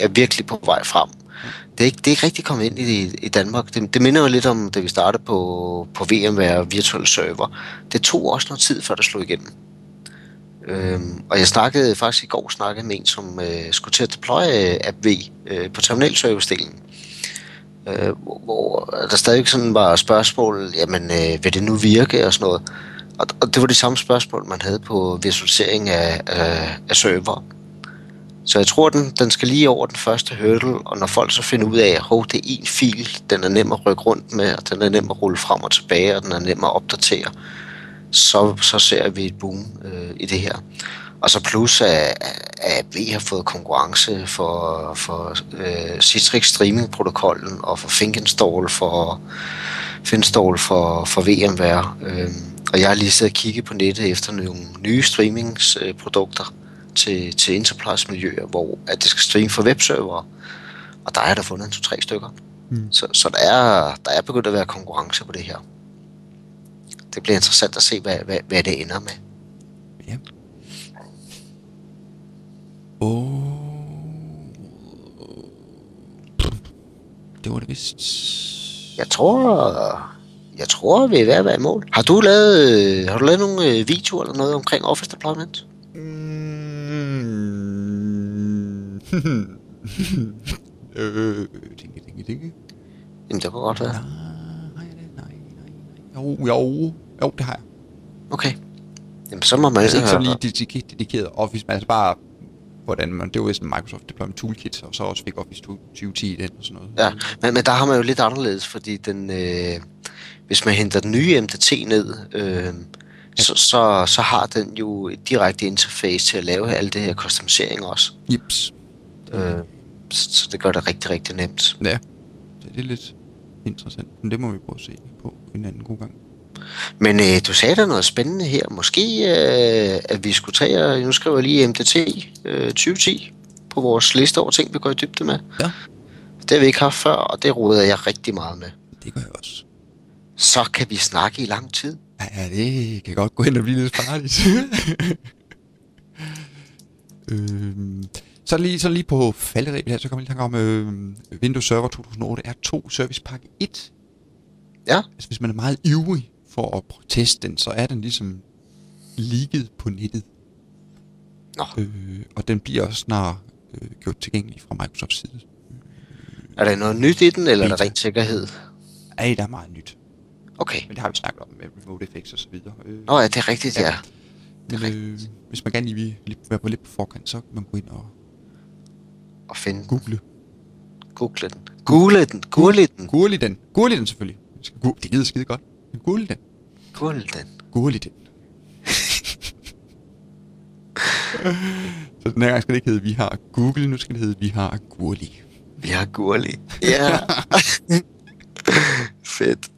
er 0.03 0.07
virkelig 0.07 0.45
på 0.45 0.59
vej 0.65 0.83
frem. 0.83 1.09
Det 1.77 1.81
er 1.81 1.85
ikke, 1.85 1.97
det 1.97 2.07
er 2.07 2.11
ikke 2.11 2.25
rigtig 2.25 2.45
kommet 2.45 2.65
ind 2.65 2.79
i, 2.79 3.15
i 3.21 3.29
Danmark. 3.29 3.73
Det, 3.73 3.93
det 3.93 4.01
minder 4.01 4.21
jo 4.21 4.27
lidt 4.27 4.45
om, 4.45 4.71
da 4.71 4.79
vi 4.79 4.87
startede 4.87 5.23
på, 5.23 5.87
på 5.93 6.05
VMware 6.11 6.71
Virtual 6.71 7.07
Server. 7.07 7.57
Det 7.91 8.01
tog 8.01 8.33
også 8.33 8.47
noget 8.49 8.61
tid, 8.61 8.81
før 8.81 8.95
det 8.95 9.05
slog 9.05 9.23
igennem. 9.23 9.53
Øhm, 10.67 11.23
og 11.29 11.39
jeg 11.39 11.47
snakkede 11.47 11.95
faktisk 11.95 12.23
i 12.23 12.27
går 12.27 12.49
snakkede 12.49 12.87
med 12.87 12.95
en, 12.95 13.05
som 13.05 13.39
øh, 13.39 13.71
skulle 13.71 13.93
til 13.93 14.03
at 14.03 14.13
deploye 14.13 14.69
øh, 14.69 14.79
App 14.83 14.87
AppV 14.87 15.07
øh, 15.47 15.71
på 15.71 15.81
terminalservice-delen. 15.81 16.79
Øh, 17.87 18.09
hvor, 18.23 18.41
hvor 18.43 18.85
der 19.09 19.17
stadig 19.17 19.47
sådan 19.47 19.73
var 19.73 19.95
spørgsmål, 19.95 20.73
jamen 20.75 21.03
øh, 21.03 21.43
vil 21.43 21.53
det 21.53 21.63
nu 21.63 21.75
virke 21.75 22.27
og 22.27 22.33
sådan 22.33 22.45
noget. 22.45 22.61
Og, 23.19 23.27
og 23.41 23.53
det 23.53 23.61
var 23.61 23.67
det 23.67 23.77
samme 23.77 23.97
spørgsmål, 23.97 24.45
man 24.47 24.61
havde 24.61 24.79
på 24.79 25.19
visualisering 25.21 25.89
af, 25.89 26.21
af, 26.27 26.77
af 26.89 26.95
server. 26.95 27.43
Så 28.45 28.59
jeg 28.59 28.67
tror, 28.67 28.89
den, 28.89 29.13
den 29.19 29.31
skal 29.31 29.47
lige 29.47 29.69
over 29.69 29.85
den 29.85 29.95
første 29.95 30.35
hurdle, 30.41 30.77
og 30.85 30.97
når 30.97 31.07
folk 31.07 31.31
så 31.31 31.41
finder 31.41 31.67
ud 31.67 31.77
af, 31.77 31.87
at 31.87 32.01
oh, 32.09 32.25
det 32.31 32.37
er 32.37 32.41
en 32.45 32.65
fil, 32.65 33.09
den 33.29 33.43
er 33.43 33.49
nem 33.49 33.71
at 33.71 33.85
rykke 33.85 34.01
rundt 34.01 34.33
med, 34.33 34.55
og 34.55 34.69
den 34.69 34.81
er 34.81 34.89
nem 34.89 35.11
at 35.11 35.21
rulle 35.21 35.37
frem 35.37 35.63
og 35.63 35.71
tilbage, 35.71 36.17
og 36.17 36.23
den 36.23 36.31
er 36.31 36.39
nem 36.39 36.63
at 36.63 36.75
opdatere, 36.75 37.31
så, 38.11 38.55
så 38.61 38.79
ser 38.79 39.09
vi 39.09 39.25
et 39.25 39.37
boom 39.39 39.65
øh, 39.85 40.09
i 40.19 40.25
det 40.25 40.39
her. 40.39 40.55
Og 41.21 41.29
så 41.29 41.43
plus, 41.43 41.81
at, 41.81 42.33
at 42.57 42.85
vi 42.93 43.05
har 43.05 43.19
fået 43.19 43.45
konkurrence 43.45 44.27
for, 44.27 44.91
for 44.95 45.35
øh, 45.57 46.01
Citrix 46.01 46.47
streaming-protokollen 46.47 47.59
og 47.63 47.79
for 47.79 47.89
Finkenstall 47.89 48.69
for, 48.69 49.21
Finstall 50.03 50.57
for, 50.57 51.05
for 51.05 51.21
VMware. 51.21 51.93
Øh, 52.01 52.29
og 52.75 52.81
jeg 52.81 52.87
har 52.87 52.95
lige 52.95 53.11
siddet 53.11 53.31
og 53.31 53.35
kigget 53.35 53.65
på 53.65 53.73
nettet 53.73 54.11
efter 54.11 54.33
nogle 54.33 54.59
nye 54.79 55.01
streamingsprodukter 55.01 56.53
til, 56.95 57.35
til 57.35 57.55
enterprise-miljøer, 57.55 58.45
hvor 58.45 58.77
at 58.87 59.03
det 59.03 59.09
skal 59.09 59.21
streame 59.21 59.49
for 59.49 59.63
webserver. 59.63 60.27
Og 61.05 61.15
der 61.15 61.21
er 61.21 61.33
der 61.33 61.41
fundet 61.41 61.65
en 61.65 61.71
to-tre 61.71 62.01
stykker. 62.01 62.33
Mm. 62.69 62.91
Så, 62.91 63.07
så 63.13 63.29
der, 63.29 63.37
er, 63.37 63.95
der 64.05 64.11
er 64.11 64.21
begyndt 64.21 64.47
at 64.47 64.53
være 64.53 64.65
konkurrence 64.65 65.25
på 65.25 65.31
det 65.31 65.41
her. 65.41 65.65
Det 67.13 67.23
bliver 67.23 67.35
interessant 67.35 67.77
at 67.77 67.83
se, 67.83 67.99
hvad, 67.99 68.17
hvad, 68.25 68.39
hvad 68.47 68.63
det 68.63 68.81
ender 68.81 68.99
med. 68.99 69.11
Ja. 70.07 70.17
Åh... 72.99 73.55
Det 77.43 77.51
var 77.53 77.59
det 77.59 77.69
vist... 77.69 78.01
Jeg 78.97 79.09
tror, 79.09 80.14
jeg 80.57 80.69
tror, 80.69 81.07
vi 81.07 81.19
er 81.19 81.25
ved 81.25 81.33
at 81.33 81.45
være 81.45 81.55
i 81.55 81.59
mål. 81.59 81.83
Har 81.91 82.01
du 82.01 82.21
lavet, 82.21 83.09
har 83.09 83.17
du 83.17 83.25
lavet 83.25 83.39
nogle 83.39 83.67
øh, 83.69 83.87
videoer 83.87 84.23
eller 84.23 84.35
noget 84.37 84.53
omkring 84.53 84.85
Office 84.85 85.11
Deployment? 85.11 85.67
Mm. 85.95 86.01
Øh, 90.95 91.47
tænke, 91.77 92.01
tænke, 92.05 92.23
tænke. 92.27 92.53
Jamen, 93.29 93.41
det 93.41 93.51
kunne 93.51 93.61
godt 93.61 93.79
være. 93.79 93.93
Nej. 93.93 94.01
Nej, 94.75 94.85
nej, 95.17 95.25
nej. 96.15 96.23
Jo, 96.23 96.37
jo, 96.47 96.93
jo, 97.23 97.31
det 97.37 97.45
har 97.45 97.53
jeg. 97.53 97.61
Okay. 98.31 98.53
Jamen, 99.31 99.41
så 99.41 99.57
må 99.57 99.69
man 99.69 99.81
Altså 99.83 99.97
ikke 99.97 100.03
høre- 100.07 100.11
sådan 100.11 100.23
lige 100.23 100.37
dedikeret, 100.41 100.91
dedikeret 100.91 101.27
Office, 101.33 101.65
men 101.67 101.73
altså 101.73 101.87
bare, 101.87 102.15
hvordan 102.85 103.13
man, 103.13 103.29
det 103.29 103.41
var 103.41 103.47
vist 103.47 103.57
sådan 103.57 103.67
en 103.67 103.73
Microsoft 103.77 104.09
Deployment 104.09 104.37
Toolkit, 104.37 104.83
og 104.83 104.95
så 104.95 105.03
også 105.03 105.23
fik 105.23 105.37
Office 105.37 105.61
2010 105.61 106.33
i 106.33 106.35
den 106.35 106.49
og 106.57 106.63
sådan 106.63 106.75
noget. 106.75 106.89
Ja, 106.97 107.11
men, 107.41 107.53
men 107.53 107.63
der 107.63 107.71
har 107.71 107.85
man 107.85 107.95
jo 107.95 108.01
lidt 108.01 108.19
anderledes, 108.19 108.67
fordi 108.67 108.97
den, 108.97 109.29
øh, 109.29 109.73
hvis 110.47 110.65
man 110.65 110.73
henter 110.73 110.99
den 110.99 111.11
nye 111.11 111.41
MDT 111.41 111.71
ned, 111.87 112.13
øh, 112.33 112.73
så, 113.35 113.55
så, 113.55 114.03
så 114.07 114.21
har 114.21 114.45
den 114.45 114.73
jo 114.77 115.07
et 115.07 115.29
direkte 115.29 115.65
interface 115.65 116.25
til 116.25 116.37
at 116.37 116.45
lave 116.45 116.73
alt 116.73 116.93
det 116.93 117.01
her 117.01 117.13
customisering 117.13 117.85
også. 117.85 118.11
Jips. 118.31 118.73
Øh, 119.33 119.41
så, 120.11 120.29
så 120.31 120.49
det 120.51 120.59
gør 120.59 120.71
det 120.71 120.87
rigtig, 120.87 121.11
rigtig 121.11 121.35
nemt. 121.35 121.77
Ja, 121.83 121.97
så 122.61 122.67
det 122.75 122.79
er 122.79 122.87
lidt 122.87 123.15
interessant, 123.65 124.07
men 124.23 124.31
det 124.31 124.39
må 124.39 124.51
vi 124.51 124.57
prøve 124.57 124.75
at 124.75 124.81
se 124.81 124.95
på 125.21 125.33
en 125.55 125.65
anden 125.65 125.83
god 125.83 125.97
gang. 125.97 126.11
Men 126.99 127.19
øh, 127.19 127.41
du 127.47 127.53
sagde 127.53 127.75
der 127.75 127.85
noget 127.85 128.05
spændende 128.05 128.45
her. 128.45 128.61
Måske 128.71 129.01
øh, 129.23 129.99
at 130.09 130.23
vi 130.23 130.31
skulle 130.31 130.53
tage, 130.53 130.85
og 130.85 130.99
nu 130.99 131.11
skriver 131.11 131.37
jeg 131.37 131.43
lige 131.43 131.67
MDT 131.67 131.95
øh, 132.45 132.67
2010 132.67 133.31
på 133.69 133.81
vores 133.81 134.15
liste 134.15 134.37
over 134.41 134.51
ting, 134.51 134.73
vi 134.73 134.79
går 134.79 134.91
i 134.91 134.93
dybde 134.93 135.23
med. 135.23 135.39
Ja. 135.59 135.71
Det 136.41 136.51
har 136.51 136.59
vi 136.59 136.65
ikke 136.65 136.79
haft 136.79 136.95
før, 136.95 137.11
og 137.11 137.43
det 137.43 137.57
råder 137.57 137.81
jeg 137.83 138.07
rigtig 138.07 138.33
meget 138.33 138.59
med. 138.59 138.67
Det 139.03 139.13
gør 139.13 139.21
jeg 139.21 139.35
også. 139.39 139.64
Så 140.35 140.63
kan 140.73 140.89
vi 140.89 140.95
snakke 140.95 141.41
i 141.41 141.45
lang 141.45 141.73
tid. 141.73 141.97
Ja, 142.35 142.49
det 142.49 143.03
kan 143.03 143.15
godt 143.15 143.35
gå 143.35 143.43
hen 143.43 143.57
og 143.57 143.63
blive 143.63 143.79
lidt 143.79 143.95
farligt. 143.95 144.39
øhm, 147.31 148.03
så 148.45 148.57
lige, 148.57 148.79
så 148.79 148.89
lige 148.89 149.03
på 149.03 149.31
falderæbet 149.31 149.91
her, 149.91 149.97
så 149.97 150.09
kommer 150.09 150.21
jeg 150.21 150.29
lige 150.29 150.39
tanke 150.39 150.43
om 150.43 150.55
øh, 150.55 151.39
Windows 151.41 151.67
Server 151.67 151.87
2008 151.87 152.41
er 152.45 152.53
2 152.63 152.89
Service 152.89 153.21
Pack 153.21 153.43
1. 153.59 153.91
Ja, 154.87 154.97
Altså 155.13 155.27
hvis 155.27 155.41
man 155.41 155.49
er 155.49 155.55
meget 155.55 155.79
ivrig 155.83 156.31
for 156.49 156.77
at 156.77 156.83
teste 157.09 157.47
den, 157.47 157.57
så 157.57 157.69
er 157.69 157.87
den 157.87 158.01
ligesom 158.01 158.41
ligget 159.17 159.71
på 159.77 159.89
nettet. 159.89 160.23
Nå. 161.57 161.65
Øh, 161.77 161.89
og 162.35 162.47
den 162.47 162.59
bliver 162.59 162.85
også 162.85 162.99
snart 162.99 163.35
øh, 163.81 163.87
gjort 164.03 164.17
tilgængelig 164.17 164.61
fra 164.61 164.75
Microsofts 164.75 165.19
side. 165.19 165.39
er 166.57 166.65
der 166.65 166.75
noget 166.75 166.95
nyt 166.95 167.21
i 167.21 167.29
den, 167.29 167.47
eller 167.47 167.65
er 167.65 167.69
der 167.69 167.75
Beta. 167.75 167.83
rent 167.83 167.97
sikkerhed? 167.99 168.47
Ej, 169.17 169.35
der 169.37 169.43
er 169.43 169.47
meget 169.47 169.71
nyt. 169.71 169.97
Okay. 170.57 170.81
Men 170.87 170.89
det 170.95 170.97
har 170.99 171.09
vi 171.09 171.15
snakket 171.15 171.41
om 171.41 171.47
med 171.59 171.65
remote 171.85 172.03
effects 172.03 172.33
og 172.33 172.39
så 172.39 172.47
videre. 172.51 172.73
Øh, 172.85 173.05
Nå 173.07 173.19
ja, 173.19 173.27
det 173.27 173.37
er 173.37 173.47
rigtigt, 173.47 173.79
ja. 173.79 173.93
men 174.69 174.93
øh, 174.93 175.19
hvis 175.49 175.63
man 175.65 175.71
gerne 175.71 175.85
lige 175.87 176.17
vil 176.25 176.37
være 176.49 176.59
på 176.59 176.67
lidt 176.67 176.83
på 176.83 176.91
forkant, 176.91 177.29
så 177.29 177.37
kan 177.41 177.49
man 177.53 177.63
gå 177.71 177.77
ind 177.77 177.87
og 177.89 178.05
Og 179.49 179.57
finde 179.57 179.85
google. 179.87 180.19
Google 181.15 181.49
den. 181.49 181.61
Google 181.85 182.25
den. 182.25 182.43
Google 182.51 182.87
den. 182.87 183.07
Google 183.07 183.37
den. 183.37 183.57
Google 183.73 183.97
den 183.97 184.05
selvfølgelig. 184.07 184.37
Det 185.03 185.11
lyder 185.13 185.23
skide 185.23 185.45
godt. 185.45 185.61
Men 185.91 186.01
Google 186.01 186.27
den. 186.27 186.37
Google 186.93 187.21
den. 187.33 187.47
Google 187.71 187.97
den. 187.99 188.11
så 192.23 192.29
den 192.33 192.41
her 192.41 192.49
gang 192.49 192.61
skal 192.61 192.73
det 192.73 192.75
ikke 192.75 192.89
hedde, 192.89 193.03
vi 193.03 193.11
har 193.11 193.37
Google, 193.53 193.87
nu 193.87 193.97
skal 193.97 194.15
det 194.15 194.23
hedde, 194.23 194.39
vi 194.39 194.47
har 194.47 194.77
Google. 194.89 195.27
Vi 195.77 195.87
har 195.89 196.05
Google. 196.05 196.47
Ja. 196.81 197.17
Fedt. 199.37 199.69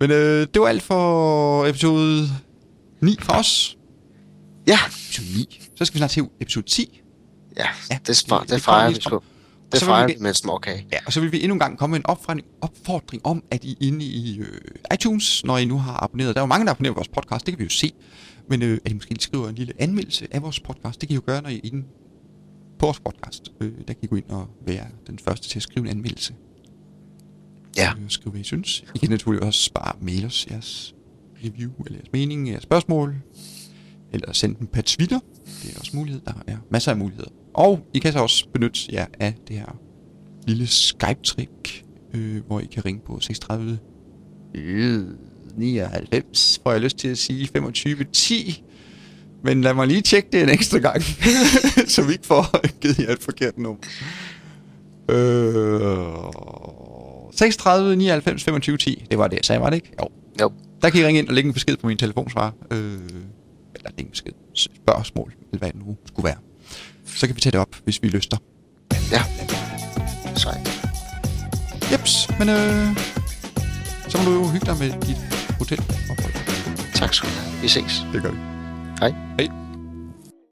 Men 0.00 0.10
øh, 0.10 0.46
det 0.54 0.60
var 0.62 0.68
alt 0.68 0.82
for 0.82 1.66
episode 1.66 2.28
9 3.00 3.16
fra 3.20 3.38
os. 3.38 3.76
Ja. 4.66 4.78
Episode 4.86 5.28
9. 5.38 5.60
Så 5.76 5.84
skal 5.84 5.94
vi 5.94 5.98
snart 5.98 6.10
til 6.10 6.26
episode 6.40 6.66
10. 6.66 7.02
Ja, 7.56 7.66
Ja, 7.90 7.98
det, 8.06 8.16
spar, 8.16 8.40
det- 8.40 8.50
det 8.50 8.62
fejrer 8.62 8.88
vi 8.90 9.00
sgu. 9.00 9.20
Det 9.72 9.82
fejrer 9.82 10.06
vi- 10.06 10.16
med 10.20 10.28
en 10.30 10.34
småkage. 10.34 10.86
Ja, 10.92 10.98
og 11.06 11.12
så 11.12 11.20
vil 11.20 11.32
vi 11.32 11.42
endnu 11.42 11.52
en 11.54 11.58
gang 11.60 11.78
komme 11.78 11.92
med 11.92 11.98
en 11.98 12.06
opfordring, 12.06 12.46
opfordring 12.60 13.26
om, 13.26 13.42
at 13.50 13.64
I 13.64 13.76
inde 13.80 14.04
i 14.04 14.38
øh, 14.38 14.60
iTunes, 14.94 15.44
når 15.44 15.58
I 15.58 15.64
nu 15.64 15.78
har 15.78 16.02
abonneret, 16.04 16.34
der 16.34 16.40
er 16.40 16.42
jo 16.42 16.46
mange, 16.46 16.66
der 16.66 16.70
abonnerer 16.72 16.92
på 16.92 16.98
vores 16.98 17.08
podcast, 17.08 17.46
det 17.46 17.52
kan 17.54 17.58
vi 17.58 17.64
jo 17.64 17.70
se, 17.70 17.92
men 18.48 18.62
øh, 18.62 18.78
at 18.84 18.90
I 18.90 18.94
måske 18.94 19.16
skriver 19.20 19.48
en 19.48 19.54
lille 19.54 19.72
anmeldelse 19.78 20.28
af 20.30 20.42
vores 20.42 20.60
podcast, 20.60 21.00
det 21.00 21.08
kan 21.08 21.14
I 21.14 21.16
jo 21.16 21.22
gøre, 21.26 21.42
når 21.42 21.48
I 21.48 21.56
er 21.56 21.60
inde 21.64 21.84
på 22.78 22.86
vores 22.86 23.00
podcast. 23.00 23.52
Øh, 23.60 23.68
der 23.88 23.94
kan 23.94 23.96
I 24.02 24.06
gå 24.06 24.16
ind 24.16 24.30
og 24.30 24.46
være 24.66 24.86
den 25.06 25.18
første 25.18 25.48
til 25.48 25.58
at 25.58 25.62
skrive 25.62 25.84
en 25.86 25.90
anmeldelse. 25.90 26.34
Ja. 27.78 27.90
Øh, 27.90 28.08
skrive, 28.08 28.30
hvad 28.30 28.40
I 28.40 28.44
synes. 28.44 28.84
I 28.94 28.98
kan 28.98 29.10
naturligvis 29.10 29.46
også 29.46 29.72
bare 29.72 29.92
mail 30.00 30.26
os 30.26 30.46
jeres 30.50 30.94
review, 31.44 31.70
eller 31.86 31.98
jeres 31.98 32.12
mening, 32.12 32.48
jeres 32.50 32.62
spørgsmål, 32.62 33.14
eller 34.12 34.32
send 34.32 34.56
dem 34.56 34.66
på 34.66 34.82
Twitter. 34.82 35.18
Det 35.62 35.74
er 35.74 35.78
også 35.80 35.96
mulighed. 35.96 36.20
Der 36.26 36.32
er 36.46 36.56
masser 36.70 36.90
af 36.90 36.98
muligheder. 36.98 37.30
Og 37.54 37.88
I 37.94 37.98
kan 37.98 38.12
så 38.12 38.18
også 38.18 38.48
benytte 38.52 38.80
jer 38.92 39.06
af 39.20 39.34
det 39.48 39.56
her 39.56 39.78
lille 40.46 40.66
Skype-trick, 40.66 41.84
øh, 42.14 42.46
hvor 42.46 42.60
I 42.60 42.66
kan 42.72 42.84
ringe 42.84 43.00
på 43.06 43.20
36 43.20 43.78
99, 45.56 46.58
øh, 46.58 46.62
får 46.62 46.72
jeg 46.72 46.80
lyst 46.80 46.96
til 46.96 47.08
at 47.08 47.18
sige 47.18 47.46
25 47.46 48.04
10. 48.12 48.64
Men 49.44 49.60
lad 49.60 49.74
mig 49.74 49.86
lige 49.86 50.00
tjekke 50.00 50.28
det 50.32 50.42
en 50.42 50.48
ekstra 50.48 50.78
gang, 50.78 51.02
så 51.94 52.02
vi 52.06 52.12
ikke 52.12 52.26
får 52.26 52.66
givet 52.80 52.98
jer 52.98 53.12
et 53.12 53.22
forkert 53.22 53.58
nummer. 53.58 53.82
Øh, 55.10 56.87
36 57.38 57.96
99 57.96 58.44
25 58.44 58.76
10, 58.76 59.06
det 59.10 59.18
var 59.18 59.28
det, 59.28 59.36
jeg 59.36 59.44
sagde, 59.44 59.60
var 59.60 59.70
det 59.70 59.76
ikke? 59.76 59.92
Jo. 60.02 60.08
Jo. 60.40 60.52
Der 60.82 60.90
kan 60.90 61.00
I 61.00 61.04
ringe 61.04 61.18
ind 61.18 61.28
og 61.28 61.34
lægge 61.34 61.48
en 61.48 61.54
besked 61.54 61.76
på 61.76 61.86
min 61.86 61.96
telefonsvar. 61.96 62.54
Øh, 62.70 62.78
eller 63.74 63.90
lægge 63.90 64.02
en 64.02 64.10
besked. 64.10 64.32
Spørgsmål, 64.54 65.34
eller 65.52 65.58
hvad 65.58 65.72
det 65.72 65.86
nu 65.86 65.96
skulle 66.06 66.24
være. 66.24 66.36
Så 67.06 67.26
kan 67.26 67.36
vi 67.36 67.40
tage 67.40 67.50
det 67.50 67.60
op, 67.60 67.76
hvis 67.84 68.02
vi 68.02 68.08
lyster. 68.08 68.36
Ja. 69.12 69.22
Sejt. 70.36 70.90
Jeps, 71.92 72.28
men 72.38 72.48
øh, 72.48 72.96
så 74.08 74.18
må 74.18 74.24
du 74.24 74.32
jo 74.32 74.48
hygge 74.48 74.66
dig 74.66 74.76
med 74.78 74.90
dit 75.06 75.16
hotel. 75.58 75.80
Tak 76.94 77.14
skal 77.14 77.28
du 77.28 77.34
have. 77.34 77.62
Vi 77.62 77.68
ses. 77.68 78.06
Det 78.12 78.22
gør 78.22 78.30
vi. 78.30 78.38
Hej. 79.00 79.14
Hej. 79.38 79.67